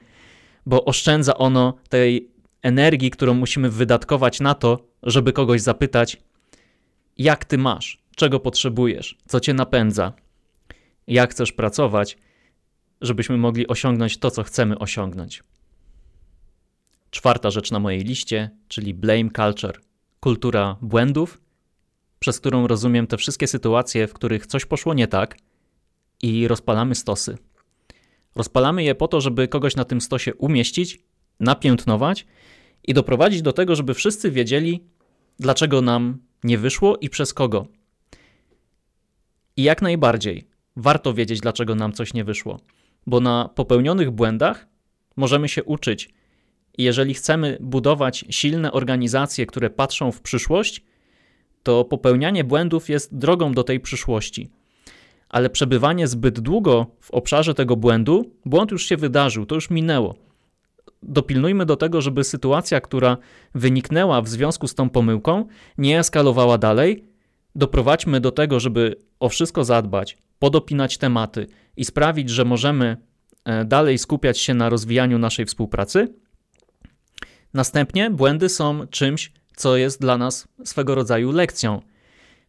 bo 0.67 0.85
oszczędza 0.85 1.35
ono 1.37 1.75
tej 1.89 2.32
energii, 2.63 3.11
którą 3.11 3.35
musimy 3.35 3.71
wydatkować 3.71 4.41
na 4.41 4.55
to, 4.55 4.87
żeby 5.03 5.33
kogoś 5.33 5.61
zapytać, 5.61 6.17
jak 7.19 7.45
ty 7.45 7.59
masz, 7.59 8.03
czego 8.17 8.41
potrzebujesz, 8.41 9.19
co 9.29 9.41
cię 9.41 9.55
napędza, 9.55 10.13
jak 11.07 11.31
chcesz 11.31 11.53
pracować, 11.53 12.19
żebyśmy 13.01 13.37
mogli 13.37 13.69
osiągnąć 13.69 14.19
to, 14.19 14.31
co 14.31 14.43
chcemy 14.43 14.79
osiągnąć. 14.79 15.43
Czwarta 17.11 17.51
rzecz 17.51 17.71
na 17.71 17.79
mojej 17.79 18.01
liście, 18.01 18.51
czyli 18.69 18.95
blame 18.95 19.31
culture, 19.37 19.81
kultura 20.21 20.77
błędów, 20.83 21.41
przez 22.19 22.41
którą 22.41 22.67
rozumiem 22.67 23.07
te 23.07 23.17
wszystkie 23.17 23.47
sytuacje, 23.47 24.07
w 24.07 24.13
których 24.13 24.47
coś 24.47 24.65
poszło 24.65 24.95
nie 24.95 25.09
tak 25.09 25.37
i 26.23 26.49
rozpalamy 26.49 26.95
stosy. 26.95 27.39
Rozpalamy 28.35 28.85
je 28.85 28.95
po 28.95 29.09
to, 29.09 29.21
żeby 29.21 29.49
kogoś 29.49 29.77
na 29.77 29.85
tym 29.85 30.01
stosie 30.01 30.35
umieścić, 30.35 30.99
napiętnować 31.41 32.27
i 32.85 32.95
doprowadzić 32.95 33.43
do 33.43 33.53
tego, 33.53 33.77
żeby 33.77 33.95
wszyscy 33.95 34.31
wiedzieli, 34.31 34.85
dlaczego 35.39 35.83
nam 35.83 36.19
nie 36.45 36.59
wyszło 36.59 36.97
i 36.97 37.09
przez 37.09 37.35
kogo. 37.35 37.67
I 39.57 39.63
jak 39.63 39.83
najbardziej 39.83 40.49
warto 40.77 41.15
wiedzieć, 41.15 41.41
dlaczego 41.41 41.75
nam 41.75 41.93
coś 41.93 42.15
nie 42.15 42.25
wyszło, 42.25 42.61
bo 43.07 43.21
na 43.21 43.49
popełnionych 43.55 44.11
błędach 44.11 44.67
możemy 45.17 45.49
się 45.49 45.65
uczyć. 45.65 46.11
I 46.79 46.83
jeżeli 46.83 47.15
chcemy 47.15 47.59
budować 47.61 48.25
silne 48.31 48.73
organizacje, 48.73 49.47
które 49.47 49.71
patrzą 49.71 50.13
w 50.13 50.21
przyszłość, 50.21 50.85
to 51.63 51.85
popełnianie 51.85 52.45
błędów 52.45 52.89
jest 52.89 53.17
drogą 53.17 53.53
do 53.53 53.65
tej 53.65 53.81
przyszłości. 53.81 54.51
Ale 55.29 55.51
przebywanie 55.51 56.07
zbyt 56.07 56.41
długo 56.41 56.87
w 57.01 57.11
obszarze 57.11 57.55
tego 57.55 57.77
błędu, 57.77 58.31
błąd 58.45 58.71
już 58.71 58.87
się 58.87 58.97
wydarzył, 58.97 59.47
to 59.47 59.55
już 59.55 59.71
minęło. 59.71 60.15
Dopilnujmy 61.03 61.67
do 61.67 61.77
tego, 61.77 62.01
żeby 62.01 62.25
sytuacja, 62.25 62.81
która 62.81 63.17
wyniknęła 63.55 64.23
w 64.23 64.29
związku 64.29 64.69
z 64.69 64.75
tą 64.75 64.91
pomyłką, 64.91 65.47
nie 65.79 65.99
eskalowała 65.99 66.59
dalej. 66.59 67.05
Doprowadźmy 67.55 68.21
do 68.21 68.31
tego, 68.31 68.61
żeby 68.61 68.97
o 69.21 69.29
wszystko 69.29 69.65
zadbać, 69.65 70.19
podopinać 70.39 70.99
tematy 70.99 71.47
i 71.77 71.85
sprawić, 71.85 72.31
że 72.31 72.45
możemy 72.45 72.97
e, 73.45 73.65
dalej 73.65 73.99
skupiać 73.99 74.39
się 74.39 74.55
na 74.55 74.69
rozwijaniu 74.69 75.19
naszej 75.19 75.47
współpracy. 75.47 76.15
Następnie 77.55 78.11
błędy 78.11 78.49
są 78.49 78.87
czymś, 78.87 79.33
co 79.57 79.77
jest 79.77 80.01
dla 80.01 80.19
nas 80.19 80.49
swego 80.65 80.95
rodzaju 80.95 81.33
lekcją. 81.33 81.83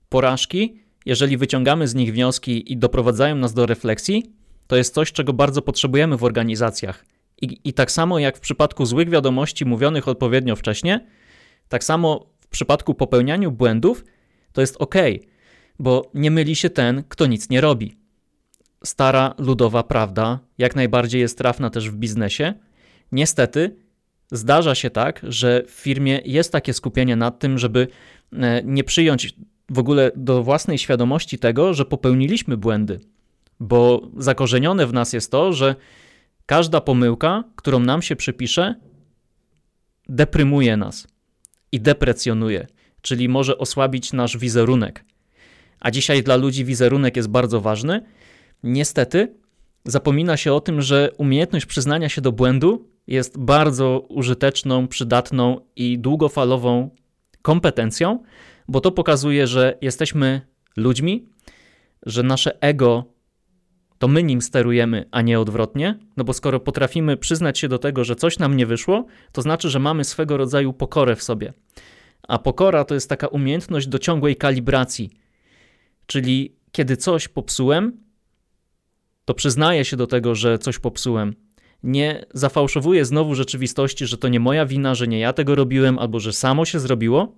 Porażki, 0.10 0.80
jeżeli 1.06 1.38
wyciągamy 1.38 1.88
z 1.88 1.96
nich 1.96 2.14
wnioski 2.14 2.72
i 2.74 2.78
doprowadzają 2.78 3.36
nas 3.36 3.54
do 3.54 3.66
refleksji, 3.66 4.24
to 4.68 4.76
jest 4.76 4.94
coś, 4.94 5.12
czego 5.12 5.34
bardzo 5.34 5.62
potrzebujemy 5.62 6.18
w 6.18 6.24
organizacjach. 6.24 7.06
I, 7.44 7.60
I 7.64 7.74
tak 7.74 7.92
samo 7.92 8.20
jak 8.20 8.38
w 8.38 8.40
przypadku 8.40 8.86
złych 8.86 9.10
wiadomości 9.10 9.66
mówionych 9.66 10.08
odpowiednio 10.08 10.56
wcześnie, 10.56 11.08
tak 11.70 11.84
samo 11.84 12.26
w 12.40 12.48
przypadku 12.48 12.94
popełnianiu 12.94 13.52
błędów 13.52 14.06
to 14.54 14.62
jest 14.62 14.76
ok, 14.80 14.96
bo 15.80 16.12
nie 16.14 16.32
myli 16.32 16.56
się 16.56 16.70
ten, 16.70 17.04
kto 17.10 17.26
nic 17.26 17.50
nie 17.50 17.62
robi. 17.62 17.98
Stara 18.84 19.36
ludowa 19.38 19.84
prawda 19.84 20.40
jak 20.58 20.76
najbardziej 20.76 21.22
jest 21.22 21.38
trafna 21.38 21.70
też 21.70 21.90
w 21.90 21.96
biznesie. 21.96 22.54
Niestety 23.12 23.76
zdarza 24.32 24.76
się 24.76 24.90
tak, 24.90 25.22
że 25.24 25.64
w 25.68 25.72
firmie 25.72 26.22
jest 26.26 26.52
takie 26.52 26.74
skupienie 26.74 27.16
nad 27.16 27.40
tym, 27.40 27.58
żeby 27.58 27.88
e, 28.34 28.62
nie 28.64 28.84
przyjąć 28.84 29.36
w 29.70 29.80
ogóle 29.80 30.12
do 30.16 30.44
własnej 30.44 30.78
świadomości 30.78 31.40
tego, 31.40 31.74
że 31.74 31.86
popełniliśmy 31.86 32.58
błędy, 32.58 33.00
bo 33.60 34.02
zakorzenione 34.18 34.88
w 34.88 34.94
nas 34.94 35.14
jest 35.14 35.32
to, 35.32 35.54
że 35.54 35.76
każda 36.46 36.82
pomyłka, 36.82 37.44
którą 37.56 37.80
nam 37.80 38.02
się 38.02 38.16
przypisze, 38.16 38.76
deprymuje 40.10 40.78
nas 40.78 41.08
i 41.72 41.82
deprecjonuje, 41.82 42.68
czyli 43.02 43.30
może 43.30 43.58
osłabić 43.58 44.14
nasz 44.14 44.38
wizerunek. 44.38 45.06
A 45.80 45.92
dzisiaj 45.92 46.24
dla 46.24 46.36
ludzi 46.36 46.66
wizerunek 46.66 47.16
jest 47.16 47.30
bardzo 47.30 47.62
ważny. 47.62 48.02
Niestety 48.64 49.36
zapomina 49.86 50.38
się 50.38 50.54
o 50.54 50.62
tym, 50.62 50.82
że 50.82 51.12
umiejętność 51.18 51.66
przyznania 51.66 52.10
się 52.10 52.22
do 52.22 52.32
błędu 52.32 52.90
jest 53.08 53.38
bardzo 53.38 54.00
użyteczną, 54.00 54.88
przydatną 54.88 55.60
i 55.76 56.00
długofalową 56.00 56.90
kompetencją, 57.42 58.24
bo 58.68 58.82
to 58.82 58.92
pokazuje, 58.92 59.48
że 59.48 59.78
jesteśmy 59.82 60.42
ludźmi, 60.78 61.26
że 62.06 62.24
nasze 62.24 62.62
ego 62.62 63.13
to 63.98 64.08
my 64.08 64.24
nim 64.24 64.42
sterujemy, 64.42 65.06
a 65.12 65.22
nie 65.22 65.40
odwrotnie. 65.40 66.00
No 66.18 66.24
bo 66.24 66.34
skoro 66.34 66.60
potrafimy 66.60 67.18
przyznać 67.18 67.60
się 67.60 67.68
do 67.68 67.80
tego, 67.80 68.04
że 68.04 68.16
coś 68.16 68.40
nam 68.40 68.58
nie 68.58 68.66
wyszło, 68.66 69.06
to 69.32 69.42
znaczy, 69.42 69.70
że 69.70 69.80
mamy 69.80 70.04
swego 70.04 70.38
rodzaju 70.38 70.74
pokorę 70.74 71.16
w 71.16 71.24
sobie. 71.24 71.54
A 72.28 72.40
pokora 72.40 72.86
to 72.86 72.94
jest 72.94 73.10
taka 73.10 73.28
umiejętność 73.28 73.88
do 73.88 74.00
ciągłej 74.00 74.36
kalibracji. 74.36 75.10
Czyli 76.06 76.56
kiedy 76.72 76.98
coś 76.98 77.28
popsułem, 77.28 77.98
to 79.26 79.34
przyznaję 79.34 79.86
się 79.86 79.98
do 79.98 80.08
tego, 80.08 80.36
że 80.36 80.58
coś 80.58 80.80
popsułem. 80.80 81.36
Nie 81.84 82.26
zafałszowuję 82.34 83.06
znowu 83.06 83.36
rzeczywistości, 83.36 84.06
że 84.06 84.18
to 84.18 84.28
nie 84.28 84.40
moja 84.40 84.66
wina, 84.66 84.96
że 84.96 85.08
nie 85.08 85.20
ja 85.20 85.34
tego 85.34 85.56
robiłem, 85.56 86.00
albo 86.00 86.20
że 86.20 86.34
samo 86.34 86.66
się 86.66 86.80
zrobiło. 86.80 87.36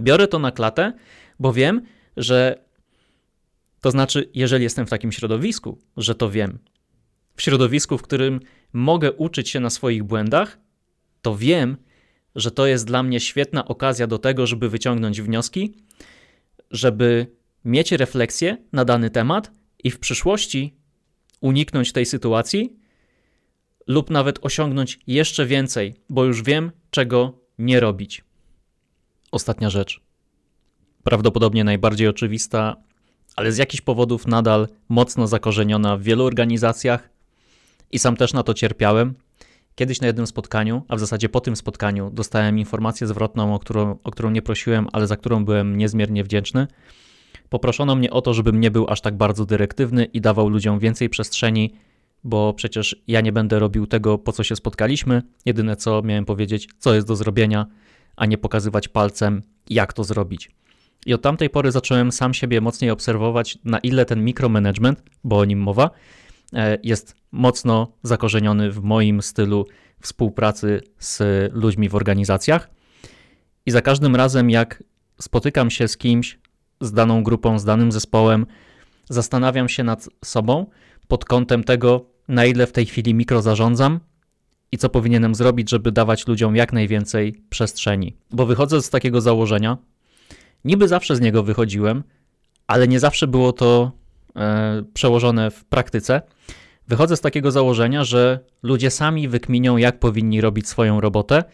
Biorę 0.00 0.28
to 0.28 0.38
na 0.38 0.52
klatę, 0.52 0.92
bo 1.38 1.52
wiem, 1.52 1.82
że 2.16 2.64
to 3.80 3.90
znaczy, 3.90 4.30
jeżeli 4.34 4.64
jestem 4.64 4.86
w 4.86 4.90
takim 4.90 5.12
środowisku, 5.12 5.78
że 5.96 6.14
to 6.14 6.30
wiem. 6.30 6.58
W 7.36 7.42
środowisku, 7.42 7.98
w 7.98 8.02
którym 8.02 8.40
mogę 8.72 9.12
uczyć 9.12 9.48
się 9.48 9.60
na 9.60 9.70
swoich 9.70 10.04
błędach, 10.04 10.58
to 11.22 11.36
wiem, 11.36 11.76
że 12.34 12.50
to 12.50 12.66
jest 12.66 12.86
dla 12.86 13.02
mnie 13.02 13.20
świetna 13.20 13.68
okazja 13.68 14.06
do 14.06 14.18
tego, 14.18 14.46
żeby 14.46 14.68
wyciągnąć 14.68 15.22
wnioski, 15.22 15.74
żeby 16.70 17.26
mieć 17.64 17.92
refleksję 17.92 18.56
na 18.72 18.84
dany 18.84 19.10
temat 19.10 19.50
i 19.84 19.90
w 19.90 19.98
przyszłości 19.98 20.74
uniknąć 21.40 21.92
tej 21.92 22.06
sytuacji 22.06 22.76
lub 23.86 24.10
nawet 24.10 24.38
osiągnąć 24.42 24.98
jeszcze 25.06 25.46
więcej, 25.46 25.94
bo 26.08 26.24
już 26.24 26.42
wiem, 26.42 26.72
czego 26.90 27.38
nie 27.58 27.80
robić. 27.80 28.24
Ostatnia 29.32 29.70
rzecz. 29.70 30.00
Prawdopodobnie 31.04 31.64
najbardziej 31.64 32.08
oczywista, 32.08 32.76
ale 33.36 33.52
z 33.52 33.58
jakichś 33.58 33.80
powodów 33.80 34.26
nadal 34.26 34.68
mocno 34.88 35.26
zakorzeniona 35.26 35.96
w 35.96 36.02
wielu 36.02 36.24
organizacjach 36.24 37.10
i 37.90 37.98
sam 37.98 38.16
też 38.16 38.32
na 38.32 38.42
to 38.42 38.54
cierpiałem. 38.54 39.14
Kiedyś 39.74 40.00
na 40.00 40.06
jednym 40.06 40.26
spotkaniu, 40.26 40.82
a 40.88 40.96
w 40.96 41.00
zasadzie 41.00 41.28
po 41.28 41.40
tym 41.40 41.56
spotkaniu, 41.56 42.10
dostałem 42.10 42.58
informację 42.58 43.06
zwrotną, 43.06 43.54
o 43.54 43.58
którą, 43.58 43.98
o 44.04 44.10
którą 44.10 44.30
nie 44.30 44.42
prosiłem, 44.42 44.88
ale 44.92 45.06
za 45.06 45.16
którą 45.16 45.44
byłem 45.44 45.76
niezmiernie 45.76 46.24
wdzięczny. 46.24 46.66
Poproszono 47.48 47.94
mnie 47.94 48.10
o 48.10 48.22
to, 48.22 48.34
żebym 48.34 48.60
nie 48.60 48.70
był 48.70 48.86
aż 48.88 49.00
tak 49.00 49.16
bardzo 49.16 49.46
dyrektywny 49.46 50.04
i 50.04 50.20
dawał 50.20 50.48
ludziom 50.48 50.78
więcej 50.78 51.08
przestrzeni, 51.08 51.74
bo 52.24 52.54
przecież 52.54 53.02
ja 53.06 53.20
nie 53.20 53.32
będę 53.32 53.58
robił 53.58 53.86
tego, 53.86 54.18
po 54.18 54.32
co 54.32 54.44
się 54.44 54.56
spotkaliśmy. 54.56 55.22
Jedyne 55.46 55.76
co 55.76 56.02
miałem 56.02 56.24
powiedzieć, 56.24 56.68
co 56.78 56.94
jest 56.94 57.06
do 57.06 57.16
zrobienia, 57.16 57.66
a 58.16 58.26
nie 58.26 58.38
pokazywać 58.38 58.88
palcem, 58.88 59.42
jak 59.70 59.92
to 59.92 60.04
zrobić. 60.04 60.50
I 61.06 61.14
od 61.14 61.22
tamtej 61.22 61.50
pory 61.50 61.72
zacząłem 61.72 62.12
sam 62.12 62.34
siebie 62.34 62.60
mocniej 62.60 62.90
obserwować, 62.90 63.58
na 63.64 63.78
ile 63.78 64.04
ten 64.04 64.24
mikromanagement, 64.24 65.02
bo 65.24 65.38
o 65.38 65.44
nim 65.44 65.58
mowa, 65.58 65.90
e, 66.52 66.78
jest 66.82 67.14
mocno 67.32 67.92
zakorzeniony 68.02 68.70
w 68.70 68.82
moim 68.82 69.22
stylu 69.22 69.66
współpracy 70.00 70.80
z 70.98 71.22
ludźmi 71.54 71.88
w 71.88 71.94
organizacjach. 71.94 72.70
I 73.66 73.70
za 73.70 73.82
każdym 73.82 74.16
razem, 74.16 74.50
jak 74.50 74.82
spotykam 75.20 75.70
się 75.70 75.88
z 75.88 75.96
kimś, 75.96 76.38
z 76.80 76.92
daną 76.92 77.22
grupą, 77.22 77.58
z 77.58 77.64
danym 77.64 77.92
zespołem, 77.92 78.46
zastanawiam 79.08 79.68
się 79.68 79.84
nad 79.84 80.08
sobą 80.24 80.66
pod 81.08 81.24
kątem 81.24 81.64
tego, 81.64 82.06
na 82.28 82.44
ile 82.44 82.66
w 82.66 82.72
tej 82.72 82.86
chwili 82.86 83.14
mikro 83.14 83.42
zarządzam 83.42 84.00
i 84.72 84.78
co 84.78 84.88
powinienem 84.88 85.34
zrobić, 85.34 85.70
żeby 85.70 85.92
dawać 85.92 86.26
ludziom 86.26 86.56
jak 86.56 86.72
najwięcej 86.72 87.42
przestrzeni. 87.50 88.16
Bo 88.30 88.46
wychodzę 88.46 88.82
z 88.82 88.90
takiego 88.90 89.20
założenia, 89.20 89.78
Niby 90.64 90.88
zawsze 90.88 91.16
z 91.16 91.20
niego 91.20 91.42
wychodziłem, 91.42 92.02
ale 92.66 92.88
nie 92.88 93.00
zawsze 93.00 93.26
było 93.26 93.52
to 93.52 93.92
e, 94.36 94.82
przełożone 94.94 95.50
w 95.50 95.64
praktyce. 95.64 96.22
Wychodzę 96.88 97.16
z 97.16 97.20
takiego 97.20 97.50
założenia, 97.50 98.04
że 98.04 98.40
ludzie 98.62 98.90
sami 98.90 99.28
wykminią, 99.28 99.76
jak 99.76 99.98
powinni 99.98 100.40
robić 100.40 100.68
swoją 100.68 101.00
robotę. 101.00 101.44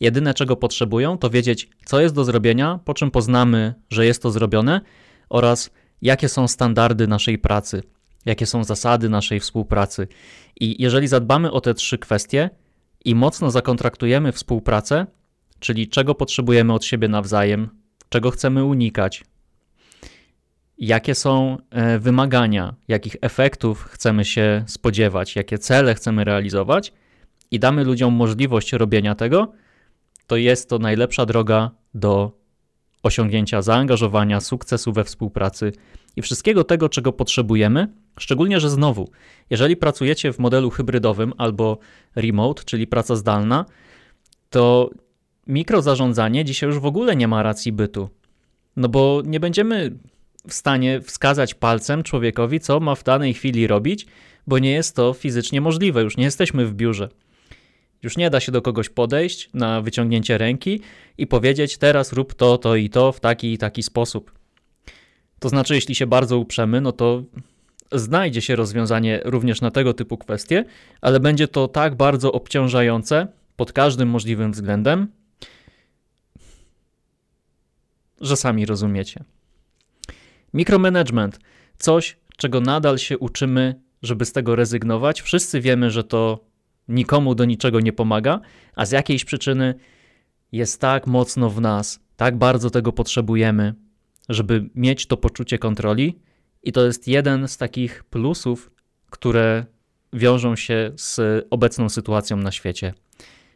Jedyne, 0.00 0.34
czego 0.34 0.56
potrzebują, 0.56 1.18
to 1.18 1.30
wiedzieć, 1.30 1.68
co 1.84 2.00
jest 2.00 2.14
do 2.14 2.24
zrobienia, 2.24 2.80
po 2.84 2.94
czym 2.94 3.10
poznamy, 3.10 3.74
że 3.90 4.06
jest 4.06 4.22
to 4.22 4.30
zrobione 4.30 4.80
oraz 5.28 5.70
jakie 6.02 6.28
są 6.28 6.48
standardy 6.48 7.06
naszej 7.06 7.38
pracy, 7.38 7.82
jakie 8.26 8.46
są 8.46 8.64
zasady 8.64 9.08
naszej 9.08 9.40
współpracy. 9.40 10.08
I 10.60 10.82
jeżeli 10.82 11.08
zadbamy 11.08 11.52
o 11.52 11.60
te 11.60 11.74
trzy 11.74 11.98
kwestie 11.98 12.50
i 13.04 13.14
mocno 13.14 13.50
zakontraktujemy 13.50 14.32
współpracę, 14.32 15.06
czyli 15.58 15.88
czego 15.88 16.14
potrzebujemy 16.14 16.72
od 16.72 16.84
siebie 16.84 17.08
nawzajem, 17.08 17.68
czego 18.08 18.30
chcemy 18.30 18.64
unikać, 18.64 19.24
jakie 20.78 21.14
są 21.14 21.58
e, 21.70 21.98
wymagania, 21.98 22.74
jakich 22.88 23.16
efektów 23.20 23.84
chcemy 23.84 24.24
się 24.24 24.64
spodziewać, 24.66 25.36
jakie 25.36 25.58
cele 25.58 25.94
chcemy 25.94 26.24
realizować 26.24 26.92
i 27.50 27.58
damy 27.58 27.84
ludziom 27.84 28.14
możliwość 28.14 28.72
robienia 28.72 29.14
tego, 29.14 29.52
to 30.26 30.36
jest 30.36 30.68
to 30.68 30.78
najlepsza 30.78 31.26
droga 31.26 31.70
do 31.94 32.32
osiągnięcia 33.02 33.62
zaangażowania, 33.62 34.40
sukcesu 34.40 34.92
we 34.92 35.04
współpracy 35.04 35.72
i 36.16 36.22
wszystkiego 36.22 36.64
tego, 36.64 36.88
czego 36.88 37.12
potrzebujemy. 37.12 37.88
Szczególnie, 38.18 38.60
że 38.60 38.70
znowu, 38.70 39.10
jeżeli 39.50 39.76
pracujecie 39.76 40.32
w 40.32 40.38
modelu 40.38 40.70
hybrydowym 40.70 41.32
albo 41.38 41.78
remote, 42.16 42.62
czyli 42.64 42.86
praca 42.86 43.16
zdalna, 43.16 43.64
to 44.50 44.90
mikrozarządzanie 45.46 46.44
dzisiaj 46.44 46.68
już 46.68 46.78
w 46.78 46.86
ogóle 46.86 47.16
nie 47.16 47.28
ma 47.28 47.42
racji 47.42 47.72
bytu. 47.72 48.08
No 48.76 48.88
bo 48.88 49.22
nie 49.24 49.40
będziemy 49.40 49.98
w 50.48 50.54
stanie 50.54 51.00
wskazać 51.00 51.54
palcem 51.54 52.02
człowiekowi, 52.02 52.60
co 52.60 52.80
ma 52.80 52.94
w 52.94 53.04
danej 53.04 53.34
chwili 53.34 53.66
robić, 53.66 54.06
bo 54.46 54.58
nie 54.58 54.70
jest 54.70 54.96
to 54.96 55.12
fizycznie 55.12 55.60
możliwe. 55.60 56.02
Już 56.02 56.16
nie 56.16 56.24
jesteśmy 56.24 56.66
w 56.66 56.74
biurze. 56.74 57.08
Już 58.02 58.16
nie 58.16 58.30
da 58.30 58.40
się 58.40 58.52
do 58.52 58.62
kogoś 58.62 58.88
podejść 58.88 59.50
na 59.54 59.80
wyciągnięcie 59.82 60.38
ręki 60.38 60.80
i 61.18 61.26
powiedzieć: 61.26 61.78
Teraz 61.78 62.12
rób 62.12 62.34
to, 62.34 62.58
to 62.58 62.76
i 62.76 62.90
to 62.90 63.12
w 63.12 63.20
taki 63.20 63.52
i 63.52 63.58
taki 63.58 63.82
sposób. 63.82 64.32
To 65.38 65.48
znaczy, 65.48 65.74
jeśli 65.74 65.94
się 65.94 66.06
bardzo 66.06 66.38
uprzemy, 66.38 66.80
no 66.80 66.92
to 66.92 67.22
znajdzie 67.92 68.42
się 68.42 68.56
rozwiązanie 68.56 69.20
również 69.24 69.60
na 69.60 69.70
tego 69.70 69.94
typu 69.94 70.18
kwestie, 70.18 70.64
ale 71.00 71.20
będzie 71.20 71.48
to 71.48 71.68
tak 71.68 71.94
bardzo 71.94 72.32
obciążające 72.32 73.26
pod 73.56 73.72
każdym 73.72 74.08
możliwym 74.08 74.52
względem, 74.52 75.08
że 78.20 78.36
sami 78.36 78.66
rozumiecie. 78.66 79.24
Mikromanagement 80.54 81.38
coś, 81.78 82.16
czego 82.36 82.60
nadal 82.60 82.98
się 82.98 83.18
uczymy, 83.18 83.80
żeby 84.02 84.24
z 84.24 84.32
tego 84.32 84.56
rezygnować. 84.56 85.22
Wszyscy 85.22 85.60
wiemy, 85.60 85.90
że 85.90 86.04
to 86.04 86.44
nikomu 86.88 87.34
do 87.34 87.44
niczego 87.44 87.80
nie 87.80 87.92
pomaga, 87.92 88.40
a 88.74 88.86
z 88.86 88.90
jakiejś 88.90 89.24
przyczyny 89.24 89.74
jest 90.52 90.80
tak 90.80 91.06
mocno 91.06 91.50
w 91.50 91.60
nas, 91.60 92.00
tak 92.16 92.36
bardzo 92.38 92.70
tego 92.70 92.92
potrzebujemy, 92.92 93.74
żeby 94.28 94.70
mieć 94.74 95.06
to 95.06 95.16
poczucie 95.16 95.58
kontroli. 95.58 96.18
I 96.62 96.72
to 96.72 96.86
jest 96.86 97.08
jeden 97.08 97.48
z 97.48 97.56
takich 97.56 98.04
plusów, 98.04 98.70
które 99.10 99.64
wiążą 100.12 100.56
się 100.56 100.92
z 100.96 101.46
obecną 101.50 101.88
sytuacją 101.88 102.36
na 102.36 102.52
świecie. 102.52 102.94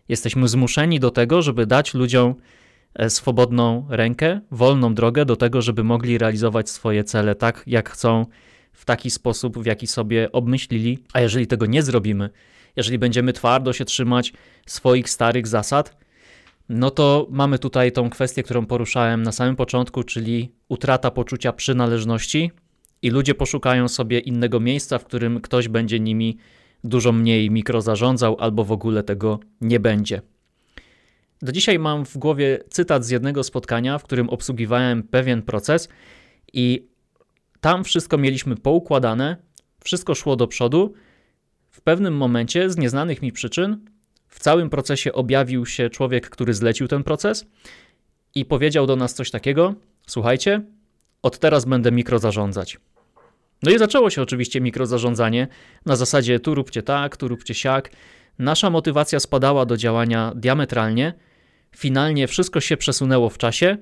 Jesteśmy 0.09 0.49
zmuszeni 0.49 1.01
do 1.01 1.11
tego, 1.11 1.43
żeby 1.43 1.67
dać 1.67 1.95
ludziom 1.95 2.35
swobodną 3.09 3.87
rękę, 3.89 4.41
wolną 4.51 4.95
drogę 4.95 5.25
do 5.25 5.37
tego, 5.37 5.63
żeby 5.63 5.85
mogli 5.85 6.19
realizować 6.19 6.71
swoje 6.71 7.05
cele 7.05 7.35
tak, 7.35 7.63
jak 7.67 7.91
chcą, 7.91 8.27
w 8.73 8.85
taki 8.85 9.11
sposób, 9.11 9.59
w 9.59 9.67
jaki 9.67 9.87
sobie 9.87 10.33
obmyślili. 10.33 10.99
A 11.13 11.21
jeżeli 11.21 11.47
tego 11.47 11.67
nie 11.67 11.83
zrobimy, 11.83 12.31
jeżeli 12.77 12.99
będziemy 12.99 13.33
twardo 13.33 13.73
się 13.73 13.85
trzymać 13.85 14.33
swoich 14.67 15.11
starych 15.11 15.47
zasad, 15.47 15.97
no 16.69 16.91
to 16.91 17.27
mamy 17.31 17.59
tutaj 17.59 17.93
tą 17.93 18.11
kwestię, 18.11 18.43
którą 18.43 18.67
poruszałem 18.67 19.23
na 19.23 19.33
samym 19.33 19.57
początku, 19.57 20.03
czyli 20.03 20.53
utrata 20.69 21.11
poczucia 21.11 21.53
przynależności 21.53 22.51
i 23.03 23.11
ludzie 23.11 23.35
poszukają 23.35 23.89
sobie 23.89 24.19
innego 24.19 24.61
miejsca, 24.61 24.99
w 24.99 25.05
którym 25.05 25.41
ktoś 25.41 25.69
będzie 25.69 26.01
nimi 26.01 26.37
dużo 26.85 27.13
mniej 27.13 27.51
mikrozarządzał 27.51 28.37
albo 28.41 28.65
w 28.65 28.73
ogóle 28.73 29.03
tego 29.03 29.41
nie 29.61 29.81
będzie. 29.81 30.23
Do 31.43 31.53
dzisiaj 31.53 31.79
mam 31.79 32.07
w 32.07 32.19
głowie 32.19 32.59
cytat 32.71 33.05
z 33.05 33.11
jednego 33.11 33.43
spotkania, 33.43 33.99
w 33.99 34.05
którym 34.05 34.29
obsługiwałem 34.29 35.03
pewien 35.03 35.43
proces 35.43 35.89
i 36.53 36.89
tam 37.61 37.85
wszystko 37.85 38.19
mieliśmy 38.19 38.57
poukładane, 38.57 39.37
wszystko 39.85 40.15
szło 40.15 40.37
do 40.37 40.47
przodu. 40.47 40.95
W 41.71 41.81
pewnym 41.81 42.17
momencie, 42.17 42.71
z 42.71 42.77
nieznanych 42.77 43.23
mi 43.23 43.33
przyczyn, 43.33 43.85
w 44.29 44.41
całym 44.41 44.71
procesie 44.71 45.13
objawił 45.13 45.67
się 45.67 45.91
człowiek, 45.91 46.31
który 46.31 46.55
zlecił 46.55 46.89
ten 46.89 47.03
proces 47.03 47.47
i 48.35 48.45
powiedział 48.45 48.87
do 48.87 48.97
nas 48.97 49.15
coś 49.15 49.31
takiego: 49.31 49.75
Słuchajcie, 50.07 50.63
od 51.23 51.39
teraz 51.39 51.65
będę 51.65 51.93
mikrozarządzać. 51.93 52.79
No 53.63 53.71
i 53.71 53.79
zaczęło 53.79 54.11
się 54.11 54.23
oczywiście 54.23 54.61
mikrozarządzanie 54.61 55.49
na 55.87 55.97
zasadzie 55.97 56.41
tu 56.41 56.55
róbcie 56.55 56.83
tak, 56.83 57.17
tu 57.17 57.29
róbcie 57.29 57.55
siak. 57.55 57.91
Nasza 58.39 58.71
motywacja 58.71 59.21
spadała 59.21 59.67
do 59.67 59.77
działania 59.77 60.33
diametralnie. 60.37 61.15
Finalnie 61.77 62.29
wszystko 62.29 62.61
się 62.61 62.77
przesunęło 62.77 63.31
w 63.31 63.39
czasie. 63.39 63.77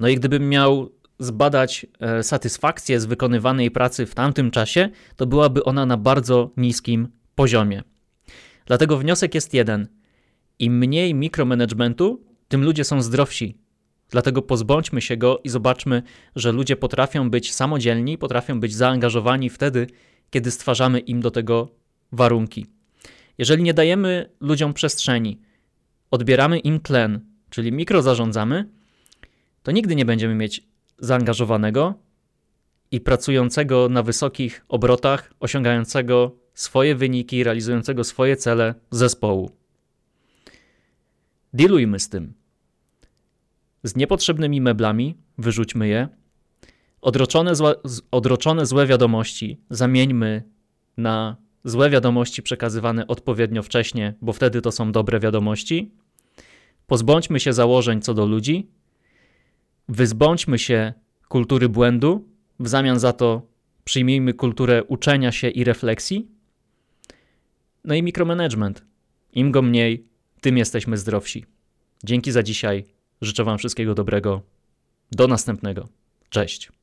No 0.00 0.08
i 0.08 0.16
gdybym 0.16 0.48
miał 0.48 0.92
zbadać 1.18 1.86
e, 2.00 2.22
satysfakcję 2.22 3.00
z 3.00 3.06
wykonywanej 3.06 3.70
pracy 3.70 4.06
w 4.06 4.14
tamtym 4.14 4.50
czasie, 4.50 4.88
to 5.16 5.26
byłaby 5.26 5.64
ona 5.64 5.86
na 5.86 5.96
bardzo 5.96 6.50
niskim 6.56 7.08
poziomie. 7.34 7.82
Dlatego 8.66 8.98
wniosek 8.98 9.34
jest 9.34 9.54
jeden. 9.54 9.88
Im 10.58 10.78
mniej 10.78 11.14
mikromanagementu, 11.14 12.24
tym 12.48 12.64
ludzie 12.64 12.84
są 12.84 13.02
zdrowsi. 13.02 13.58
Dlatego 14.10 14.42
pozbądźmy 14.42 15.00
się 15.00 15.16
go 15.16 15.40
i 15.44 15.48
zobaczmy, 15.48 16.02
że 16.36 16.52
ludzie 16.52 16.76
potrafią 16.76 17.30
być 17.30 17.54
samodzielni, 17.54 18.18
potrafią 18.18 18.60
być 18.60 18.74
zaangażowani 18.74 19.50
wtedy, 19.50 19.86
kiedy 20.30 20.50
stwarzamy 20.50 21.00
im 21.00 21.20
do 21.20 21.30
tego 21.30 21.68
warunki. 22.12 22.66
Jeżeli 23.38 23.62
nie 23.62 23.74
dajemy 23.74 24.30
ludziom 24.40 24.74
przestrzeni, 24.74 25.40
odbieramy 26.14 26.58
im 26.58 26.80
tlen, 26.80 27.20
czyli 27.50 27.72
mikrozarządzamy, 27.72 28.68
to 29.62 29.72
nigdy 29.72 29.96
nie 29.96 30.04
będziemy 30.04 30.34
mieć 30.34 30.62
zaangażowanego 30.98 31.94
i 32.90 33.00
pracującego 33.00 33.88
na 33.88 34.02
wysokich 34.02 34.64
obrotach, 34.68 35.34
osiągającego 35.40 36.36
swoje 36.54 36.94
wyniki, 36.94 37.44
realizującego 37.44 38.04
swoje 38.04 38.36
cele 38.36 38.74
zespołu. 38.90 39.50
Dealujmy 41.52 42.00
z 42.00 42.08
tym. 42.08 42.34
Z 43.82 43.96
niepotrzebnymi 43.96 44.60
meblami 44.60 45.16
wyrzućmy 45.38 45.88
je. 45.88 46.08
Odroczone, 47.00 47.54
zła, 47.54 47.74
odroczone 48.10 48.66
złe 48.66 48.86
wiadomości 48.86 49.60
zamieńmy 49.70 50.42
na 50.96 51.36
złe 51.64 51.90
wiadomości 51.90 52.42
przekazywane 52.42 53.06
odpowiednio 53.06 53.62
wcześnie, 53.62 54.14
bo 54.20 54.32
wtedy 54.32 54.62
to 54.62 54.72
są 54.72 54.92
dobre 54.92 55.20
wiadomości. 55.20 56.03
Pozbądźmy 56.86 57.40
się 57.40 57.52
założeń 57.52 58.02
co 58.02 58.14
do 58.14 58.26
ludzi. 58.26 58.66
Wyzbądźmy 59.88 60.58
się 60.58 60.92
kultury 61.28 61.68
błędu, 61.68 62.28
w 62.60 62.68
zamian 62.68 62.98
za 62.98 63.12
to 63.12 63.42
przyjmijmy 63.84 64.34
kulturę 64.34 64.84
uczenia 64.84 65.32
się 65.32 65.48
i 65.48 65.64
refleksji. 65.64 66.28
No 67.84 67.94
i 67.94 68.02
mikromanagement. 68.02 68.84
Im 69.32 69.52
go 69.52 69.62
mniej, 69.62 70.06
tym 70.40 70.58
jesteśmy 70.58 70.96
zdrowsi. 70.96 71.44
Dzięki 72.04 72.32
za 72.32 72.42
dzisiaj. 72.42 72.84
Życzę 73.20 73.44
Wam 73.44 73.58
wszystkiego 73.58 73.94
dobrego. 73.94 74.42
Do 75.12 75.28
następnego. 75.28 75.88
Cześć. 76.28 76.74